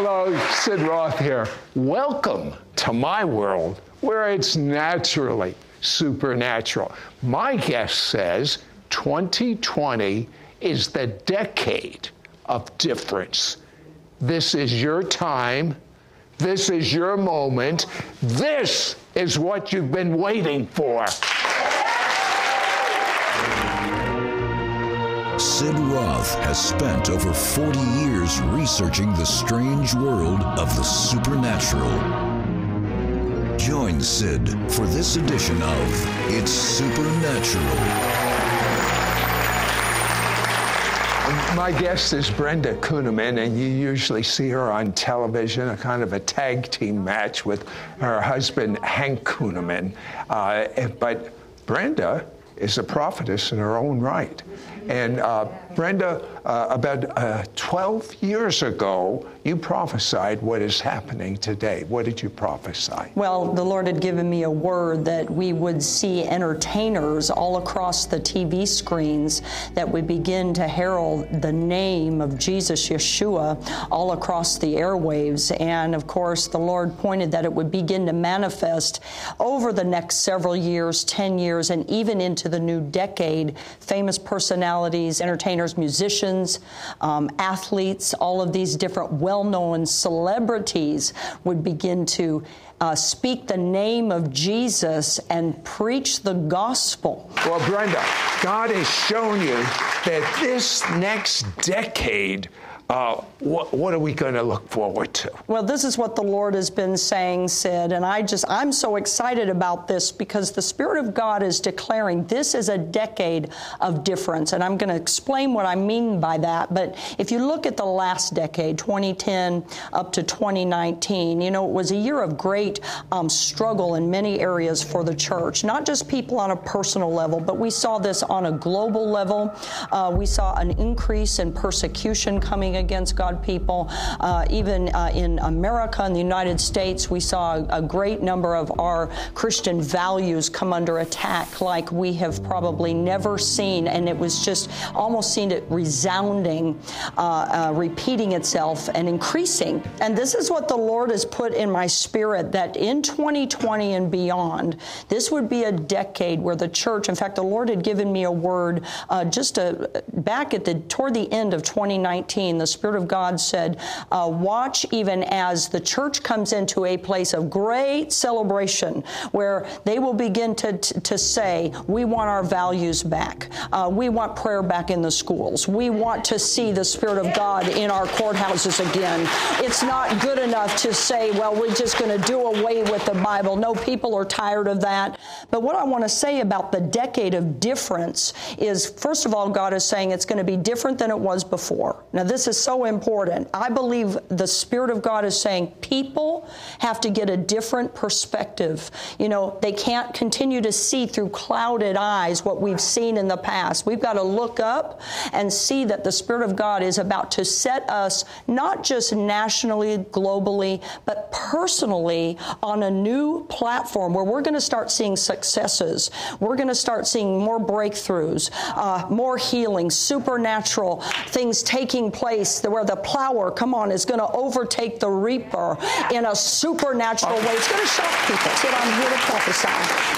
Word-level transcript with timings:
Hello, 0.00 0.32
Sid 0.50 0.78
Roth 0.82 1.18
here. 1.18 1.48
Welcome 1.74 2.54
to 2.76 2.92
my 2.92 3.24
world 3.24 3.80
where 4.00 4.30
it's 4.30 4.54
naturally 4.54 5.56
supernatural. 5.80 6.92
My 7.20 7.56
guest 7.56 7.98
says 8.04 8.58
2020 8.90 10.28
is 10.60 10.86
the 10.86 11.08
decade 11.08 12.10
of 12.46 12.78
difference. 12.78 13.56
This 14.20 14.54
is 14.54 14.80
your 14.80 15.02
time. 15.02 15.74
This 16.38 16.70
is 16.70 16.94
your 16.94 17.16
moment. 17.16 17.86
This 18.22 18.94
is 19.16 19.36
what 19.36 19.72
you've 19.72 19.90
been 19.90 20.16
waiting 20.16 20.68
for. 20.68 21.06
Sid 25.38 25.78
Roth 25.78 26.34
has 26.40 26.60
spent 26.60 27.10
over 27.10 27.32
40 27.32 27.78
years 27.78 28.40
researching 28.40 29.14
the 29.14 29.24
strange 29.24 29.94
world 29.94 30.42
of 30.42 30.74
the 30.74 30.82
supernatural. 30.82 31.88
Join 33.56 34.00
Sid 34.00 34.48
for 34.72 34.84
this 34.86 35.14
edition 35.14 35.62
of 35.62 36.32
It's 36.32 36.50
Supernatural. 36.50 37.64
My 41.54 41.72
guest 41.78 42.14
is 42.14 42.28
Brenda 42.28 42.74
Kunneman, 42.78 43.38
and 43.38 43.56
you 43.56 43.66
usually 43.66 44.24
see 44.24 44.48
her 44.48 44.72
on 44.72 44.92
television, 44.92 45.68
a 45.68 45.76
kind 45.76 46.02
of 46.02 46.14
a 46.14 46.20
tag 46.20 46.68
team 46.68 47.04
match 47.04 47.46
with 47.46 47.68
her 48.00 48.20
husband, 48.20 48.78
Hank 48.78 49.22
Kunneman. 49.22 49.92
Uh, 50.28 50.66
but 50.98 51.30
Brenda 51.64 52.26
is 52.60 52.78
a 52.78 52.82
prophetess 52.82 53.52
in 53.52 53.58
her 53.58 53.76
own 53.76 54.00
right. 54.00 54.42
And 54.88 55.20
uh, 55.20 55.48
Brenda, 55.74 56.24
uh, 56.44 56.68
about 56.70 57.16
uh, 57.16 57.44
12 57.56 58.22
years 58.22 58.62
ago, 58.62 59.26
you 59.48 59.56
prophesied 59.56 60.42
what 60.42 60.60
is 60.60 60.78
happening 60.78 61.34
today. 61.38 61.82
What 61.88 62.04
did 62.04 62.22
you 62.22 62.28
prophesy? 62.28 63.10
Well, 63.14 63.50
the 63.54 63.64
Lord 63.64 63.86
had 63.86 63.98
given 63.98 64.28
me 64.28 64.42
a 64.42 64.50
word 64.50 65.06
that 65.06 65.28
we 65.28 65.54
would 65.54 65.82
see 65.82 66.24
entertainers 66.24 67.30
all 67.30 67.56
across 67.56 68.04
the 68.04 68.20
TV 68.20 68.68
screens 68.68 69.40
that 69.72 69.88
would 69.88 70.06
begin 70.06 70.52
to 70.52 70.68
herald 70.68 71.40
the 71.40 71.52
name 71.52 72.20
of 72.20 72.38
Jesus, 72.38 72.90
Yeshua, 72.90 73.56
all 73.90 74.12
across 74.12 74.58
the 74.58 74.74
airwaves. 74.74 75.58
And 75.58 75.94
of 75.94 76.06
course, 76.06 76.46
the 76.46 76.58
Lord 76.58 76.96
pointed 76.98 77.32
that 77.32 77.46
it 77.46 77.52
would 77.52 77.70
begin 77.70 78.04
to 78.04 78.12
manifest 78.12 79.00
over 79.40 79.72
the 79.72 79.84
next 79.84 80.16
several 80.16 80.54
years, 80.54 81.04
10 81.04 81.38
years, 81.38 81.70
and 81.70 81.88
even 81.88 82.20
into 82.20 82.50
the 82.50 82.60
new 82.60 82.82
decade. 82.82 83.56
Famous 83.80 84.18
personalities, 84.18 85.22
entertainers, 85.22 85.78
musicians, 85.78 86.60
um, 87.00 87.30
athletes, 87.38 88.12
all 88.12 88.42
of 88.42 88.52
these 88.52 88.76
different 88.76 89.10
well 89.10 89.37
known 89.44 89.86
celebrities 89.86 91.12
would 91.44 91.62
begin 91.62 92.06
to 92.06 92.42
uh, 92.80 92.94
speak 92.94 93.46
the 93.46 93.56
name 93.56 94.12
of 94.12 94.32
Jesus 94.32 95.18
and 95.30 95.62
preach 95.64 96.22
the 96.22 96.34
gospel. 96.34 97.30
Well, 97.44 97.58
Brenda, 97.68 98.04
God 98.42 98.70
has 98.70 98.88
shown 98.88 99.40
you 99.40 99.56
that 100.04 100.38
this 100.40 100.88
next 100.90 101.44
decade 101.62 102.48
uh, 102.90 103.22
what, 103.40 103.72
what, 103.74 103.92
are 103.92 103.98
we 103.98 104.14
going 104.14 104.32
to 104.32 104.42
look 104.42 104.66
forward 104.70 105.12
to? 105.12 105.30
Well, 105.46 105.62
this 105.62 105.84
is 105.84 105.98
what 105.98 106.16
the 106.16 106.22
Lord 106.22 106.54
has 106.54 106.70
been 106.70 106.96
saying, 106.96 107.48
Sid, 107.48 107.92
and 107.92 108.04
I 108.04 108.22
just, 108.22 108.46
I'm 108.48 108.72
so 108.72 108.96
excited 108.96 109.50
about 109.50 109.86
this 109.86 110.10
because 110.10 110.52
the 110.52 110.62
Spirit 110.62 111.04
of 111.04 111.12
God 111.12 111.42
is 111.42 111.60
declaring 111.60 112.26
this 112.28 112.54
is 112.54 112.70
a 112.70 112.78
decade 112.78 113.50
of 113.82 114.04
difference, 114.04 114.54
and 114.54 114.64
I'm 114.64 114.78
going 114.78 114.88
to 114.88 114.96
explain 114.96 115.52
what 115.52 115.66
I 115.66 115.74
mean 115.74 116.18
by 116.18 116.38
that. 116.38 116.72
But 116.72 116.96
if 117.18 117.30
you 117.30 117.44
look 117.44 117.66
at 117.66 117.76
the 117.76 117.84
last 117.84 118.32
decade, 118.32 118.78
2010 118.78 119.66
up 119.92 120.10
to 120.12 120.22
2019, 120.22 121.42
you 121.42 121.50
know, 121.50 121.68
it 121.68 121.72
was 121.72 121.90
a 121.90 121.96
year 121.96 122.22
of 122.22 122.38
great 122.38 122.80
um, 123.12 123.28
struggle 123.28 123.96
in 123.96 124.10
many 124.10 124.40
areas 124.40 124.82
for 124.82 125.04
the 125.04 125.14
church, 125.14 125.62
not 125.62 125.84
just 125.84 126.08
people 126.08 126.40
on 126.40 126.52
a 126.52 126.56
personal 126.56 127.12
level, 127.12 127.38
but 127.38 127.58
we 127.58 127.68
saw 127.68 127.98
this 127.98 128.22
on 128.22 128.46
a 128.46 128.52
global 128.52 129.06
level. 129.06 129.54
Uh, 129.92 130.10
we 130.14 130.24
saw 130.24 130.54
an 130.54 130.70
increase 130.78 131.38
in 131.38 131.52
persecution 131.52 132.40
coming 132.40 132.77
against 132.78 133.16
God 133.16 133.42
people. 133.42 133.88
Uh, 134.20 134.46
even 134.50 134.88
uh, 134.94 135.10
in 135.14 135.38
America 135.40 136.02
and 136.02 136.14
the 136.14 136.20
United 136.20 136.60
States, 136.60 137.10
we 137.10 137.20
saw 137.20 137.64
a, 137.68 137.82
great 137.88 138.20
number 138.20 138.54
of 138.54 138.70
our 138.78 139.06
Christian 139.34 139.80
values 139.80 140.48
come 140.50 140.72
under 140.72 140.98
attack 140.98 141.60
like 141.60 141.90
we 141.90 142.12
have 142.12 142.42
probably 142.44 142.92
never 142.92 143.38
seen. 143.38 143.88
And 143.88 144.08
it 144.08 144.16
was 144.16 144.44
just 144.44 144.70
almost 144.94 145.32
seen 145.32 145.50
it 145.50 145.64
resounding, 145.70 146.78
uh, 147.16 147.70
uh 147.70 147.72
repeating 147.74 148.32
itself 148.32 148.88
and 148.94 149.08
increasing. 149.08 149.82
And 150.00 150.16
this 150.16 150.34
is 150.34 150.50
what 150.50 150.68
the 150.68 150.76
Lord 150.76 151.10
has 151.10 151.24
put 151.24 151.54
in 151.54 151.70
my 151.70 151.86
spirit 151.86 152.52
that 152.52 152.76
in 152.76 153.02
2020 153.02 153.94
and 153.94 154.10
beyond, 154.10 154.76
this 155.08 155.30
would 155.30 155.48
be 155.48 155.64
a 155.64 155.72
decade 155.72 156.40
where 156.40 156.56
the 156.56 156.68
church, 156.68 157.08
in 157.08 157.14
fact, 157.14 157.36
the 157.36 157.42
Lord 157.42 157.68
had 157.68 157.82
given 157.82 158.12
me 158.12 158.24
a 158.24 158.30
word 158.30 158.84
uh, 159.08 159.24
just 159.24 159.58
a, 159.58 160.02
back 160.12 160.54
at 160.54 160.64
the 160.64 160.74
toward 160.88 161.14
the 161.14 161.30
end 161.32 161.54
of 161.54 161.62
2019. 161.62 162.58
The 162.58 162.66
Spirit 162.68 162.96
of 162.96 163.08
God 163.08 163.40
said, 163.40 163.80
uh, 164.10 164.28
Watch 164.32 164.86
even 164.92 165.24
as 165.24 165.68
the 165.68 165.80
church 165.80 166.22
comes 166.22 166.52
into 166.52 166.84
a 166.84 166.96
place 166.96 167.32
of 167.32 167.50
great 167.50 168.12
celebration 168.12 169.02
where 169.32 169.66
they 169.84 169.98
will 169.98 170.14
begin 170.14 170.54
to, 170.56 170.78
to 170.78 171.18
say, 171.18 171.72
We 171.86 172.04
want 172.04 172.28
our 172.28 172.42
values 172.42 173.02
back. 173.02 173.48
Uh, 173.72 173.88
we 173.92 174.08
want 174.08 174.36
prayer 174.36 174.62
back 174.62 174.90
in 174.90 175.02
the 175.02 175.10
schools. 175.10 175.68
We 175.68 175.90
want 175.90 176.24
to 176.26 176.38
see 176.38 176.72
the 176.72 176.84
Spirit 176.84 177.24
of 177.24 177.34
God 177.34 177.68
in 177.68 177.90
our 177.90 178.06
courthouses 178.06 178.78
again. 178.90 179.26
It's 179.64 179.82
not 179.82 180.20
good 180.20 180.38
enough 180.38 180.76
to 180.78 180.92
say, 180.94 181.30
Well, 181.32 181.54
we're 181.54 181.74
just 181.74 181.98
going 181.98 182.18
to 182.18 182.26
do 182.26 182.38
away 182.40 182.82
with 182.82 183.04
the 183.04 183.14
Bible. 183.14 183.56
No, 183.56 183.74
people 183.74 184.14
are 184.14 184.24
tired 184.24 184.68
of 184.68 184.80
that. 184.80 185.18
But 185.50 185.62
what 185.62 185.76
I 185.76 185.84
want 185.84 186.04
to 186.04 186.08
say 186.08 186.40
about 186.40 186.72
the 186.72 186.80
decade 186.80 187.34
of 187.34 187.60
difference 187.60 188.32
is, 188.58 188.88
first 188.88 189.26
of 189.26 189.34
all, 189.34 189.48
God 189.48 189.72
is 189.72 189.84
saying 189.84 190.10
it's 190.10 190.24
going 190.24 190.38
to 190.38 190.44
be 190.44 190.56
different 190.56 190.98
than 190.98 191.10
it 191.10 191.18
was 191.18 191.44
before. 191.44 192.04
Now, 192.12 192.24
this 192.24 192.46
is 192.46 192.57
so 192.58 192.84
important. 192.84 193.48
I 193.52 193.68
believe 193.68 194.16
the 194.28 194.46
Spirit 194.46 194.90
of 194.90 195.02
God 195.02 195.24
is 195.24 195.38
saying 195.38 195.68
people 195.80 196.48
have 196.78 197.00
to 197.00 197.10
get 197.10 197.30
a 197.30 197.36
different 197.36 197.94
perspective. 197.94 198.90
You 199.18 199.28
know, 199.28 199.58
they 199.62 199.72
can't 199.72 200.12
continue 200.14 200.60
to 200.60 200.72
see 200.72 201.06
through 201.06 201.30
clouded 201.30 201.96
eyes 201.96 202.44
what 202.44 202.60
we've 202.60 202.80
seen 202.80 203.16
in 203.16 203.28
the 203.28 203.36
past. 203.36 203.86
We've 203.86 204.00
got 204.00 204.14
to 204.14 204.22
look 204.22 204.60
up 204.60 205.00
and 205.32 205.52
see 205.52 205.84
that 205.84 206.04
the 206.04 206.12
Spirit 206.12 206.42
of 206.42 206.56
God 206.56 206.82
is 206.82 206.98
about 206.98 207.30
to 207.32 207.44
set 207.44 207.88
us 207.90 208.24
not 208.46 208.84
just 208.84 209.14
nationally, 209.14 209.98
globally, 209.98 210.82
but 211.04 211.30
personally 211.32 212.38
on 212.62 212.82
a 212.82 212.90
new 212.90 213.46
platform 213.48 214.14
where 214.14 214.24
we're 214.24 214.42
going 214.42 214.54
to 214.54 214.60
start 214.60 214.90
seeing 214.90 215.16
successes. 215.16 216.10
We're 216.40 216.56
going 216.56 216.68
to 216.68 216.74
start 216.74 217.06
seeing 217.06 217.38
more 217.38 217.60
breakthroughs, 217.60 218.50
uh, 218.76 219.06
more 219.10 219.36
healing, 219.36 219.90
supernatural 219.90 221.02
things 221.28 221.62
taking 221.62 222.10
place 222.10 222.47
place 222.48 222.70
where 222.70 222.84
the 222.84 222.96
plower, 222.96 223.50
come 223.50 223.74
on, 223.74 223.90
is 223.90 224.04
going 224.04 224.20
to 224.20 224.30
overtake 224.32 225.00
the 225.00 225.08
reaper 225.08 225.76
in 226.12 226.26
a 226.26 226.34
supernatural 226.34 227.36
way. 227.36 227.52
It's 227.52 227.68
going 227.68 227.82
to 227.82 227.88
shock 227.88 228.26
people. 228.26 228.50
So 228.56 228.68
I'm 228.68 229.00
here 229.00 229.10
to 229.10 229.24
prophesy 229.24 229.68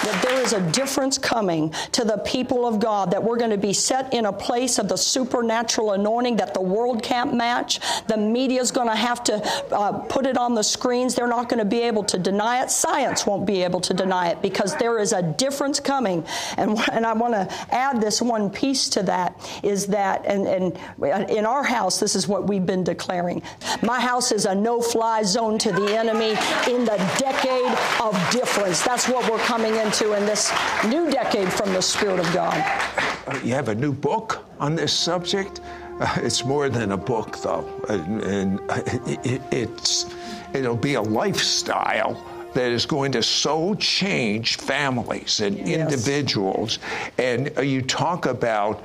that 0.07 0.23
there 0.23 0.41
is 0.41 0.53
a 0.53 0.61
difference 0.71 1.19
coming 1.19 1.71
to 1.93 2.05
the 2.05 2.19
people 2.19 2.67
of 2.67 2.81
God, 2.81 3.11
that 3.11 3.23
we're 3.23 3.39
going 3.39 3.51
to 3.51 3.59
be 3.59 3.73
set 3.73 4.13
in 4.15 4.27
a 4.27 4.33
place 4.33 4.79
of 4.79 4.89
the 4.89 4.97
supernatural 4.97 5.93
anointing 5.93 6.37
that 6.37 6.55
the 6.55 6.61
world 6.61 7.03
can't 7.03 7.35
match. 7.35 7.81
The 8.07 8.17
media 8.17 8.61
is 8.61 8.71
going 8.71 8.89
to 8.89 8.97
have 8.97 9.23
to 9.25 9.43
uh, 9.73 9.93
put 10.09 10.27
it 10.27 10.37
on 10.37 10.55
the 10.55 10.63
screens. 10.63 11.15
They're 11.15 11.27
not 11.27 11.49
going 11.49 11.59
to 11.59 11.65
be 11.65 11.83
able 11.83 12.05
to 12.05 12.19
deny 12.19 12.63
it. 12.63 12.71
Science 12.71 13.27
won't 13.27 13.47
be 13.47 13.63
able 13.63 13.81
to 13.83 13.95
deny 13.95 14.29
it 14.29 14.43
because 14.43 14.77
there 14.77 14.99
is 14.99 15.13
a 15.13 15.23
difference 15.23 15.81
coming. 15.81 16.25
And, 16.57 16.79
and 16.93 17.07
I 17.07 17.13
want 17.13 17.35
to 17.35 17.49
add 17.75 18.01
this 18.01 18.23
one 18.23 18.51
piece 18.51 18.89
to 18.91 19.03
that 19.05 19.35
is 19.63 19.87
that, 19.89 20.25
and, 20.27 20.47
and 20.47 21.31
in 21.31 21.47
our 21.47 21.63
house, 21.63 22.01
this 22.01 22.17
is 22.17 22.20
is 22.21 22.29
what 22.29 22.47
we've 22.47 22.67
been 22.67 22.85
declaring. 22.85 23.43
My 23.83 23.99
house 23.99 24.31
is 24.31 24.45
a 24.45 24.55
no 24.55 24.83
fly 24.83 25.23
zone 25.23 25.59
to 25.59 25.73
the 25.73 25.97
enemy 25.97 26.33
in 26.73 26.85
the 26.85 26.99
decade 27.19 27.73
of 28.07 28.13
difference. 28.31 28.83
That's 28.85 29.09
what 29.09 29.31
we're 29.31 29.47
coming 29.55 29.75
into 29.77 30.13
in 30.13 30.27
this 30.27 30.53
new 30.87 31.11
decade 31.11 31.51
from 31.51 31.73
the 31.73 31.81
Spirit 31.81 32.21
of 32.21 32.31
God. 32.35 32.59
Uh, 33.27 33.41
you 33.43 33.55
have 33.55 33.69
a 33.69 33.75
new 33.75 33.93
book 33.93 34.45
on 34.59 34.77
this 34.77 34.93
subject? 34.93 35.61
Uh, 35.99 36.15
it's 36.27 36.45
more 36.45 36.69
than 36.69 36.93
a 36.93 36.97
book, 36.97 37.39
though. 37.39 37.67
And, 37.89 38.23
and 38.23 38.61
it, 39.25 39.41
it's, 39.51 40.07
it'll 40.53 40.77
be 40.77 40.95
a 40.95 41.03
lifestyle 41.03 42.15
that 42.53 42.71
is 42.71 42.85
going 42.85 43.13
to 43.13 43.23
so 43.23 43.75
change 43.77 44.57
families 44.57 45.41
and 45.41 45.57
yes. 45.57 45.81
individuals. 45.81 46.81
And 47.17 47.57
uh, 47.57 47.63
you 47.63 47.81
talk 47.81 48.27
about 48.27 48.83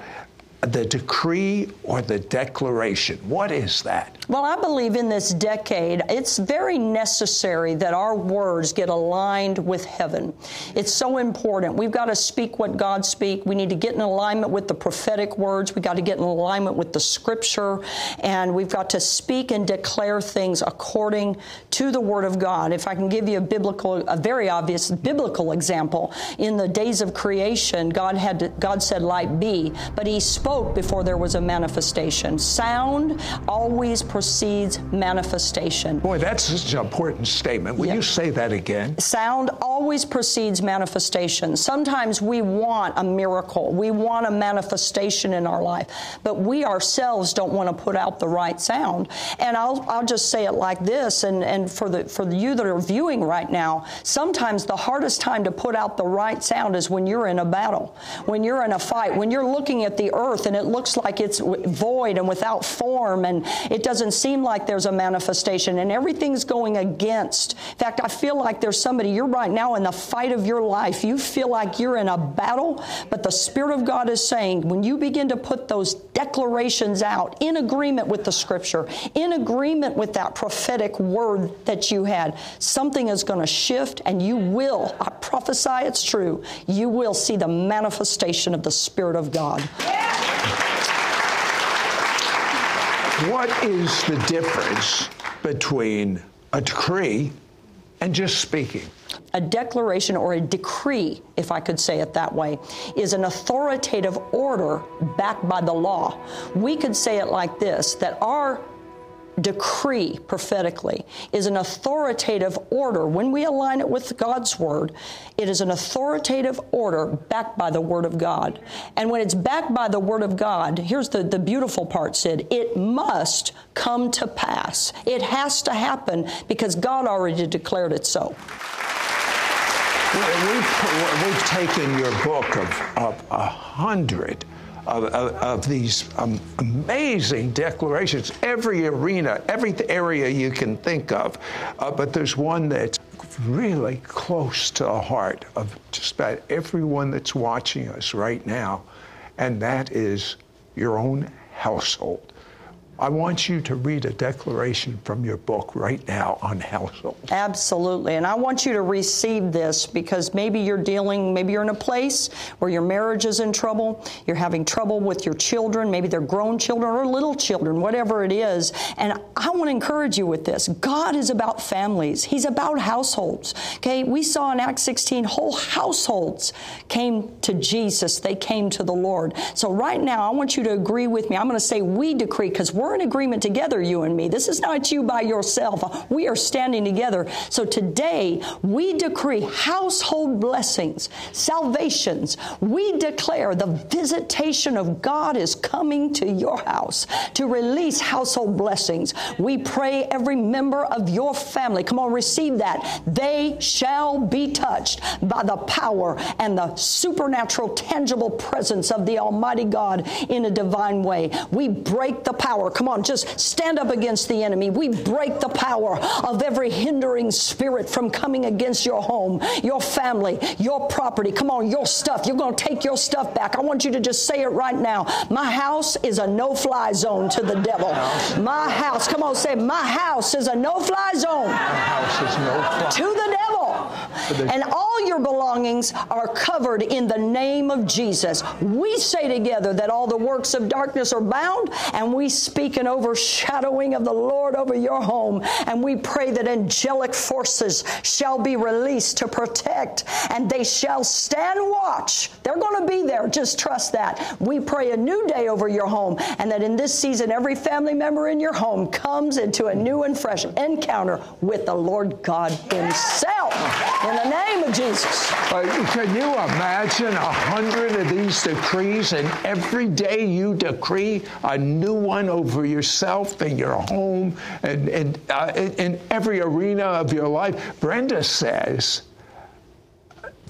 the 0.62 0.86
decree 0.86 1.70
or 1.84 2.02
the 2.02 2.20
declaration? 2.20 3.18
What 3.30 3.52
is 3.52 3.84
that? 3.84 4.18
Well, 4.28 4.44
I 4.44 4.56
believe 4.60 4.96
in 4.96 5.08
this 5.08 5.32
decade, 5.34 6.02
it's 6.10 6.40
very 6.40 6.80
necessary 6.80 7.76
that 7.76 7.94
our 7.94 8.16
words 8.16 8.74
get 8.74 8.90
aligned 8.90 9.60
with 9.60 9.86
heaven. 9.86 10.34
It's 10.74 10.92
so 10.92 11.20
important. 11.20 11.76
We've 11.76 11.92
got 11.92 12.06
to 12.06 12.16
speak 12.16 12.58
what 12.58 12.78
God 12.78 13.06
speaks. 13.06 13.46
We 13.46 13.54
need 13.54 13.70
to 13.70 13.76
get 13.76 13.94
in 13.94 14.02
alignment 14.02 14.52
with 14.52 14.68
the 14.68 14.74
prophetic 14.74 15.38
words. 15.38 15.76
We've 15.76 15.84
got 15.84 15.98
to 15.98 16.02
get 16.02 16.18
in 16.18 16.24
alignment 16.24 16.76
with 16.76 16.92
the 16.92 17.00
scripture. 17.00 17.82
And 18.22 18.56
we've 18.56 18.70
got 18.70 18.90
to 18.92 19.00
speak 19.00 19.52
and 19.52 19.68
declare 19.68 20.20
things 20.22 20.64
according 20.64 21.38
to 21.72 21.92
the 21.92 22.02
word 22.02 22.26
of 22.26 22.40
God. 22.40 22.74
If 22.74 22.88
I 22.88 22.96
can 22.96 23.10
give 23.10 23.30
you 23.30 23.38
a 23.38 23.42
biblical, 23.42 23.98
a 24.08 24.18
very 24.18 24.50
obvious 24.50 24.90
biblical 24.90 25.52
example, 25.52 26.12
in 26.40 26.58
the 26.58 26.68
days 26.68 27.02
of 27.02 27.14
creation, 27.14 27.90
God 27.90 28.18
had 28.18 28.40
to, 28.40 28.50
God 28.50 28.82
said, 28.82 29.04
"Light 29.04 29.40
be," 29.40 29.72
but 29.96 30.08
He 30.08 30.20
spoke 30.20 30.45
before 30.46 31.04
there 31.04 31.18
was 31.18 31.34
a 31.34 31.42
manifestation. 31.42 32.38
Sound 32.38 33.20
always 33.48 34.04
precedes 34.04 34.80
manifestation. 34.92 35.98
Boy, 35.98 36.20
that's 36.20 36.44
such 36.44 36.74
an 36.74 36.86
important 36.86 37.28
statement. 37.28 37.78
Will 37.78 37.94
you 37.94 38.04
say 38.04 38.30
that 38.30 38.52
again? 38.52 38.96
Sound 39.00 39.50
always 39.60 40.06
precedes 40.06 40.62
manifestation. 40.62 41.58
Sometimes 41.58 42.22
we 42.22 42.44
want 42.44 42.94
a 42.98 43.04
miracle, 43.04 43.74
we 43.74 43.90
want 43.90 44.28
a 44.28 44.32
manifestation 44.32 45.34
in 45.34 45.48
our 45.48 45.64
life, 45.64 46.20
but 46.22 46.36
we 46.36 46.64
ourselves 46.64 47.34
don't 47.34 47.52
want 47.52 47.76
to 47.76 47.84
put 47.84 47.96
out 47.96 48.20
the 48.20 48.28
right 48.28 48.62
sound. 48.62 49.08
And 49.40 49.58
I'll, 49.58 49.84
I'll 49.90 50.06
just 50.06 50.30
say 50.30 50.46
it 50.46 50.54
like 50.54 50.80
this, 50.86 51.24
and, 51.24 51.44
and 51.44 51.72
for 51.72 51.90
the 51.90 52.06
for 52.06 52.32
you 52.32 52.54
that 52.54 52.68
are 52.68 52.80
viewing 52.80 53.24
right 53.24 53.50
now, 53.50 53.86
sometimes 54.04 54.66
the 54.66 54.76
hardest 54.76 55.22
time 55.22 55.44
to 55.46 55.52
put 55.52 55.76
out 55.76 55.98
the 55.98 56.06
right 56.06 56.44
sound 56.44 56.76
is 56.76 56.88
when 56.88 57.08
you're 57.08 57.28
in 57.28 57.40
a 57.40 57.46
battle, 57.46 57.96
when 58.26 58.44
you're 58.44 58.64
in 58.64 58.74
a 58.74 58.80
fight, 58.80 59.16
when 59.16 59.32
you're 59.32 59.46
looking 59.46 59.86
at 59.86 59.98
the 59.98 60.14
earth 60.14 60.35
and 60.46 60.56
it 60.56 60.66
looks 60.66 60.98
like 60.98 61.20
it's 61.20 61.40
void 61.40 62.18
and 62.18 62.28
without 62.28 62.66
form, 62.66 63.24
and 63.26 63.46
it 63.72 63.84
doesn't 63.84 64.12
seem 64.12 64.44
like 64.44 64.68
there's 64.68 64.86
a 64.86 64.92
manifestation, 64.92 65.80
and 65.80 65.92
everything's 65.92 66.44
going 66.44 66.78
against. 66.78 67.54
In 67.54 67.78
fact, 67.78 68.02
I 68.04 68.08
feel 68.08 68.38
like 68.38 68.60
there's 68.60 68.80
somebody, 68.80 69.10
you're 69.10 69.26
right 69.28 69.52
now 69.52 69.76
in 69.76 69.84
the 69.84 69.92
fight 69.92 70.32
of 70.32 70.46
your 70.46 70.62
life. 70.62 71.04
You 71.04 71.18
feel 71.18 71.50
like 71.50 71.80
you're 71.80 71.98
in 71.98 72.10
a 72.10 72.18
battle, 72.18 72.84
but 73.10 73.24
the 73.24 73.32
Spirit 73.32 73.74
of 73.80 73.86
God 73.86 74.10
is 74.10 74.28
saying, 74.28 74.68
when 74.68 74.84
you 74.84 74.98
begin 74.98 75.30
to 75.30 75.38
put 75.38 75.68
those 75.68 75.94
declarations 75.94 77.02
out 77.02 77.38
in 77.42 77.58
agreement 77.58 78.08
with 78.08 78.26
the 78.26 78.32
Scripture, 78.32 78.88
in 79.14 79.34
agreement 79.34 79.96
with 79.96 80.14
that 80.14 80.36
prophetic 80.36 81.00
word 81.00 81.52
that 81.66 81.92
you 81.92 82.04
had, 82.04 82.38
something 82.60 83.08
is 83.08 83.24
going 83.24 83.40
to 83.40 83.48
shift, 83.48 84.02
and 84.06 84.22
you 84.22 84.36
will, 84.36 84.96
I 85.00 85.10
prophesy 85.10 85.86
it's 85.86 86.04
true, 86.04 86.44
you 86.68 86.90
will 86.90 87.14
see 87.14 87.38
the 87.38 87.48
manifestation 87.48 88.54
of 88.54 88.64
the 88.64 88.72
Spirit 88.72 89.16
of 89.16 89.32
God. 89.32 89.62
What 93.30 93.50
is 93.64 94.04
the 94.04 94.18
difference 94.28 95.10
between 95.42 96.22
a 96.52 96.62
decree 96.62 97.32
and 98.02 98.14
just 98.14 98.40
speaking? 98.40 98.84
A 99.34 99.40
declaration 99.42 100.16
or 100.16 100.34
a 100.34 100.42
decree, 100.42 101.22
if 101.38 101.52
I 101.52 101.60
could 101.60 101.80
say 101.80 102.00
it 102.02 102.14
that 102.14 102.34
way, 102.34 102.60
is 102.96 103.14
an 103.14 103.26
authoritative 103.26 104.18
order 104.34 104.82
backed 105.18 105.48
by 105.48 105.62
the 105.62 105.74
law. 105.74 106.18
We 106.56 106.76
could 106.76 106.96
say 106.96 107.20
it 107.20 107.28
like 107.28 107.58
this 107.60 107.96
that 107.96 108.18
our 108.22 108.62
decree 109.40 110.18
prophetically 110.28 111.06
is 111.32 111.46
an 111.46 111.58
authoritative 111.58 112.58
order. 112.70 113.06
When 113.08 113.32
we 113.32 113.46
align 113.46 113.80
it 113.80 113.90
with 113.90 114.16
God's 114.18 114.60
word, 114.60 114.94
it 115.38 115.50
is 115.50 115.62
an 115.62 115.72
authoritative 115.72 116.60
order 116.72 117.08
backed 117.08 117.58
by 117.58 117.70
the 117.70 117.82
word 117.82 118.06
of 118.06 118.18
God. 118.18 118.60
And 118.96 119.10
when 119.10 119.22
it's 119.22 119.34
backed 119.34 119.74
by 119.74 119.88
the 119.88 120.00
word 120.00 120.24
of 120.24 120.38
God, 120.38 120.80
here's 120.80 121.10
the, 121.10 121.24
the 121.24 121.40
beautiful 121.40 121.86
part, 121.86 122.16
Sid 122.16 122.48
it 122.52 122.78
must 122.78 123.52
come 123.74 124.12
to 124.12 124.28
pass. 124.28 124.94
It 125.06 125.22
has 125.22 125.62
to 125.64 125.74
happen 125.74 126.30
because 126.48 126.76
God 126.76 127.06
already 127.06 127.48
declared 127.48 127.92
it 127.92 128.06
so. 128.06 128.36
We've, 130.16 131.26
we've 131.26 131.46
taken 131.46 132.00
your 132.00 132.12
book 132.24 132.56
of, 132.56 132.98
of 132.98 133.24
a 133.32 133.48
hundred 133.48 134.46
of, 134.88 135.06
of, 135.06 135.34
of 135.36 135.68
these 135.68 136.10
um, 136.18 136.40
amazing 136.60 137.52
declarations, 137.52 138.32
every 138.42 138.86
arena, 138.88 139.42
every 139.50 139.74
area 139.90 140.30
you 140.30 140.52
can 140.52 140.78
think 140.78 141.12
of. 141.12 141.38
Uh, 141.80 141.92
but 141.92 142.14
there's 142.14 142.38
one 142.38 142.70
that's 142.70 143.00
really 143.44 143.98
close 144.04 144.72
to 144.72 144.84
the 144.84 145.02
heart 145.02 145.46
of 145.56 145.78
just 145.92 146.16
about 146.16 146.42
everyone 146.50 147.12
that's 147.12 147.36
watching 147.36 147.90
us 147.90 148.14
right 148.14 148.46
now, 148.46 148.84
and 149.38 149.62
that 149.62 149.92
is 149.92 150.38
your 150.76 150.98
own 150.98 151.30
household. 151.54 152.34
I 152.98 153.10
want 153.10 153.50
you 153.50 153.60
to 153.62 153.76
read 153.76 154.06
a 154.06 154.14
declaration 154.14 154.98
from 155.04 155.26
your 155.26 155.36
book 155.36 155.76
right 155.76 156.06
now 156.08 156.40
on 156.42 156.62
household. 156.62 157.18
Absolutely. 157.30 158.16
And 158.16 158.26
I 158.26 158.36
want 158.36 158.66
you 158.66 158.72
to 158.74 158.82
receive 158.82 159.52
this 159.52 159.86
because 159.86 160.34
maybe 160.34 160.62
you're 160.62 160.82
dealing, 160.82 161.34
maybe 161.34 161.52
you're 161.52 161.62
in 161.62 161.70
a 161.70 161.74
place 161.74 162.30
where 162.60 162.72
your 162.72 162.82
marriage 162.82 163.26
is 163.26 163.42
in 163.42 163.52
trouble, 163.52 164.06
you're 164.26 164.36
having 164.38 164.64
trouble 164.64 165.02
with 165.02 165.26
your 165.26 165.36
children, 165.36 165.92
maybe 165.92 166.08
they're 166.08 166.22
grown 166.22 166.58
children 166.58 166.90
or 166.90 167.06
little 167.06 167.36
children, 167.36 167.82
whatever 167.82 168.24
it 168.24 168.32
is. 168.32 168.72
And 168.98 169.20
I 169.36 169.50
want 169.50 169.66
to 169.66 169.72
encourage 169.72 170.18
you 170.18 170.26
with 170.26 170.46
this. 170.46 170.70
God 170.70 171.16
is 171.16 171.30
about 171.30 171.62
families, 171.62 172.24
He's 172.24 172.46
about 172.46 172.80
households. 172.80 173.54
Okay, 173.78 174.06
we 174.06 174.24
saw 174.24 174.54
in 174.54 174.60
Acts 174.62 174.84
16 174.84 175.26
whole 175.26 175.54
households 175.54 176.54
came 176.88 177.38
to 177.42 177.54
Jesus, 177.54 178.20
they 178.20 178.36
came 178.36 178.70
to 178.70 178.84
the 178.84 178.94
Lord. 178.94 179.34
So 179.54 179.72
right 179.72 180.02
now, 180.02 180.32
I 180.32 180.34
want 180.34 180.56
you 180.56 180.64
to 180.64 180.72
agree 180.72 181.08
with 181.08 181.30
me. 181.30 181.36
I'm 181.36 181.48
going 181.48 181.60
to 181.60 181.66
say 181.66 181.82
we 181.82 182.14
decree 182.14 182.50
because 182.50 182.74
we're 182.74 182.85
we're 182.86 182.94
in 182.94 183.02
agreement 183.02 183.42
together, 183.42 183.82
you 183.82 184.04
and 184.04 184.16
me. 184.16 184.28
This 184.28 184.48
is 184.48 184.60
not 184.60 184.92
you 184.92 185.02
by 185.02 185.22
yourself. 185.22 186.10
We 186.12 186.28
are 186.28 186.36
standing 186.36 186.86
together. 186.86 187.28
So 187.50 187.66
today, 187.66 188.44
we 188.62 188.94
decree 188.94 189.42
household 189.42 190.40
blessings, 190.40 191.10
salvations. 191.32 192.38
We 192.62 192.98
declare 193.00 193.56
the 193.56 193.66
visitation 193.90 194.78
of 194.78 195.02
God 195.02 195.36
is 195.36 195.56
coming 195.56 196.14
to 196.14 196.28
your 196.28 196.60
house 196.60 197.08
to 197.34 197.48
release 197.48 198.00
household 198.00 198.56
blessings. 198.56 199.16
We 199.40 199.58
pray 199.58 200.04
every 200.04 200.36
member 200.36 200.86
of 200.86 201.10
your 201.10 201.34
family, 201.34 201.84
come 201.84 201.98
on, 201.98 202.14
receive 202.14 202.60
that. 202.60 203.02
They 203.08 203.58
shall 203.60 204.20
be 204.20 204.52
touched 204.52 205.02
by 205.28 205.42
the 205.42 205.58
power 205.58 206.18
and 206.38 206.56
the 206.56 206.76
supernatural, 206.76 207.70
tangible 207.70 208.30
presence 208.30 208.92
of 208.92 209.08
the 209.08 209.18
Almighty 209.18 209.66
God 209.66 210.08
in 210.30 210.46
a 210.46 210.52
divine 210.52 211.02
way. 211.02 211.32
We 211.50 211.68
break 211.68 212.24
the 212.24 212.34
power 212.34 212.70
Come 212.76 212.90
on, 212.90 213.04
just 213.04 213.40
stand 213.40 213.80
up 213.80 213.90
against 213.90 214.28
the 214.28 214.44
enemy. 214.44 214.70
We 214.70 214.90
break 214.90 215.40
the 215.40 215.48
power 215.48 215.98
of 216.26 216.44
every 216.44 216.70
hindering 216.70 217.32
spirit 217.32 217.90
from 217.90 218.10
coming 218.10 218.46
against 218.46 218.86
your 218.86 219.02
home, 219.02 219.42
your 219.64 219.80
family, 219.80 220.38
your 220.60 220.86
property. 220.90 221.32
Come 221.32 221.50
on, 221.50 221.72
your 221.72 221.86
stuff. 221.86 222.28
You're 222.28 222.36
going 222.36 222.54
to 222.54 222.64
take 222.64 222.84
your 222.84 222.98
stuff 222.98 223.34
back. 223.34 223.56
I 223.56 223.62
want 223.62 223.86
you 223.86 223.92
to 223.94 224.02
just 224.02 224.28
say 224.28 224.42
it 224.42 224.50
right 224.50 224.76
now. 224.76 225.06
My 225.30 225.50
house 225.50 225.96
is 226.04 226.20
a 226.20 226.28
no 226.28 226.54
fly 226.54 226.92
zone 226.92 227.30
to 227.30 227.42
the 227.42 227.56
devil. 227.62 227.88
My 228.44 228.70
house, 228.70 229.08
come 229.08 229.24
on, 229.24 229.36
say, 229.36 229.56
my 229.56 229.88
house 229.88 230.36
is 230.36 230.48
a 230.48 230.56
no 230.56 230.82
fly 230.82 231.14
zone. 231.16 231.48
My 231.48 231.56
house 231.56 232.30
is 232.30 232.38
no 232.40 232.54
fly. 232.62 232.90
To 232.92 233.04
the 233.04 233.28
devil. 233.32 233.45
And 234.32 234.64
all 234.64 235.06
your 235.06 235.20
belongings 235.20 235.94
are 236.10 236.28
covered 236.28 236.82
in 236.82 237.08
the 237.08 237.18
name 237.18 237.72
of 237.72 237.86
Jesus. 237.86 238.44
We 238.62 238.98
say 238.98 239.28
together 239.28 239.74
that 239.74 239.90
all 239.90 240.08
the 240.08 240.18
works 240.18 240.54
of 240.54 240.70
darkness 240.70 241.14
are 241.14 241.22
bound, 241.22 241.70
and 241.94 242.14
we 242.14 242.30
speak 242.30 242.78
an 242.78 242.88
overshadowing 242.88 243.94
of 243.94 244.06
the 244.06 244.14
Lord 244.14 244.56
over 244.56 244.76
your 244.76 245.02
home. 245.02 245.42
And 245.68 245.84
we 245.84 245.96
pray 245.96 246.32
that 246.32 246.48
angelic 246.48 247.14
forces 247.14 247.84
shall 248.04 248.40
be 248.40 248.56
released 248.56 249.18
to 249.18 249.28
protect 249.28 250.06
and 250.30 250.50
they 250.50 250.64
shall 250.64 251.04
stand 251.04 251.60
watch. 251.62 252.30
They're 252.44 252.58
going 252.58 252.82
to 252.82 252.88
be 252.88 253.04
there. 253.04 253.28
Just 253.28 253.60
trust 253.60 253.92
that. 253.94 254.36
We 254.40 254.60
pray 254.60 254.92
a 254.92 254.98
new 254.98 255.28
day 255.28 255.48
over 255.48 255.68
your 255.68 255.88
home 255.88 256.18
and 256.40 256.52
that 256.52 256.64
in 256.64 256.76
this 256.76 256.98
season, 256.98 257.32
every 257.32 257.56
family 257.56 257.94
member 257.94 258.30
in 258.30 258.40
your 258.40 258.54
home 258.54 258.88
comes 258.88 259.38
into 259.38 259.68
a 259.68 259.76
new 259.76 260.04
and 260.04 260.18
fresh 260.18 260.46
encounter 260.46 261.22
with 261.42 261.66
the 261.66 261.76
Lord 261.76 262.22
God 262.22 262.52
Himself. 262.52 263.54
In 264.06 264.16
the 264.18 264.30
name 264.30 264.64
of 264.64 264.72
Jesus. 264.72 265.32
Uh, 265.52 265.64
can 265.92 266.16
you 266.16 266.32
imagine 266.34 267.08
a 267.08 267.32
hundred 267.32 267.94
of 267.94 268.08
these 268.08 268.44
decrees 268.44 269.14
and 269.14 269.28
every 269.44 269.88
day 269.88 270.24
you 270.24 270.54
decree 270.54 271.24
a 271.44 271.58
new 271.58 271.96
one 271.96 272.30
over 272.30 272.68
yourself 272.68 273.42
and 273.42 273.58
your 273.58 273.74
home 273.74 274.38
and, 274.62 274.90
and 274.90 275.20
uh, 275.32 275.52
in, 275.56 275.74
in 275.74 276.00
every 276.12 276.40
arena 276.40 276.84
of 276.84 277.12
your 277.12 277.28
life. 277.28 277.80
Brenda 277.80 278.24
says 278.24 279.02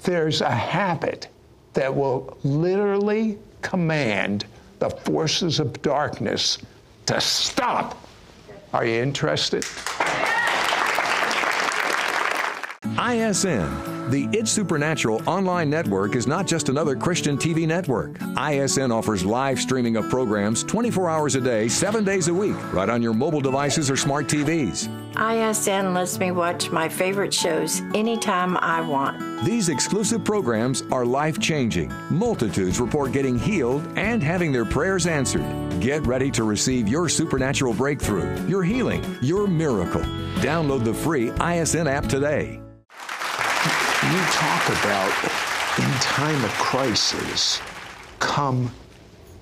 there's 0.02 0.42
a 0.42 0.54
habit 0.54 1.28
that 1.72 1.94
will 1.94 2.36
literally 2.44 3.38
command 3.62 4.44
the 4.80 4.90
forces 4.90 5.60
of 5.60 5.80
darkness 5.80 6.58
to 7.06 7.18
stop. 7.22 8.06
Are 8.74 8.84
you 8.84 9.00
interested? 9.00 9.64
ISN 12.94 14.10
The 14.10 14.28
It's 14.32 14.50
Supernatural 14.50 15.20
online 15.28 15.68
network 15.68 16.14
is 16.14 16.26
not 16.26 16.46
just 16.46 16.68
another 16.68 16.94
Christian 16.94 17.36
TV 17.36 17.66
network. 17.66 18.18
ISN 18.38 18.92
offers 18.92 19.24
live 19.24 19.58
streaming 19.58 19.96
of 19.96 20.08
programs 20.08 20.62
24 20.62 21.10
hours 21.10 21.34
a 21.34 21.40
day, 21.40 21.68
7 21.68 22.04
days 22.04 22.28
a 22.28 22.34
week, 22.34 22.56
right 22.72 22.88
on 22.88 23.02
your 23.02 23.12
mobile 23.12 23.40
devices 23.40 23.90
or 23.90 23.96
smart 23.96 24.28
TVs. 24.28 24.88
ISN 25.16 25.94
lets 25.94 26.18
me 26.18 26.30
watch 26.30 26.70
my 26.70 26.88
favorite 26.88 27.34
shows 27.34 27.80
anytime 27.94 28.56
I 28.58 28.80
want. 28.80 29.44
These 29.44 29.68
exclusive 29.68 30.24
programs 30.24 30.82
are 30.92 31.04
life 31.04 31.40
changing. 31.40 31.92
Multitudes 32.10 32.80
report 32.80 33.12
getting 33.12 33.38
healed 33.38 33.86
and 33.96 34.22
having 34.22 34.52
their 34.52 34.64
prayers 34.64 35.06
answered. 35.06 35.44
Get 35.80 36.06
ready 36.06 36.30
to 36.30 36.44
receive 36.44 36.88
your 36.88 37.08
supernatural 37.08 37.74
breakthrough, 37.74 38.46
your 38.46 38.62
healing, 38.62 39.04
your 39.20 39.46
miracle. 39.46 40.02
Download 40.40 40.84
the 40.84 40.94
free 40.94 41.30
ISN 41.40 41.88
app 41.88 42.06
today 42.06 42.60
you 44.12 44.22
talk 44.30 44.68
about 44.68 45.10
in 45.78 45.90
time 46.00 46.44
of 46.44 46.50
crisis, 46.52 47.60
come 48.20 48.70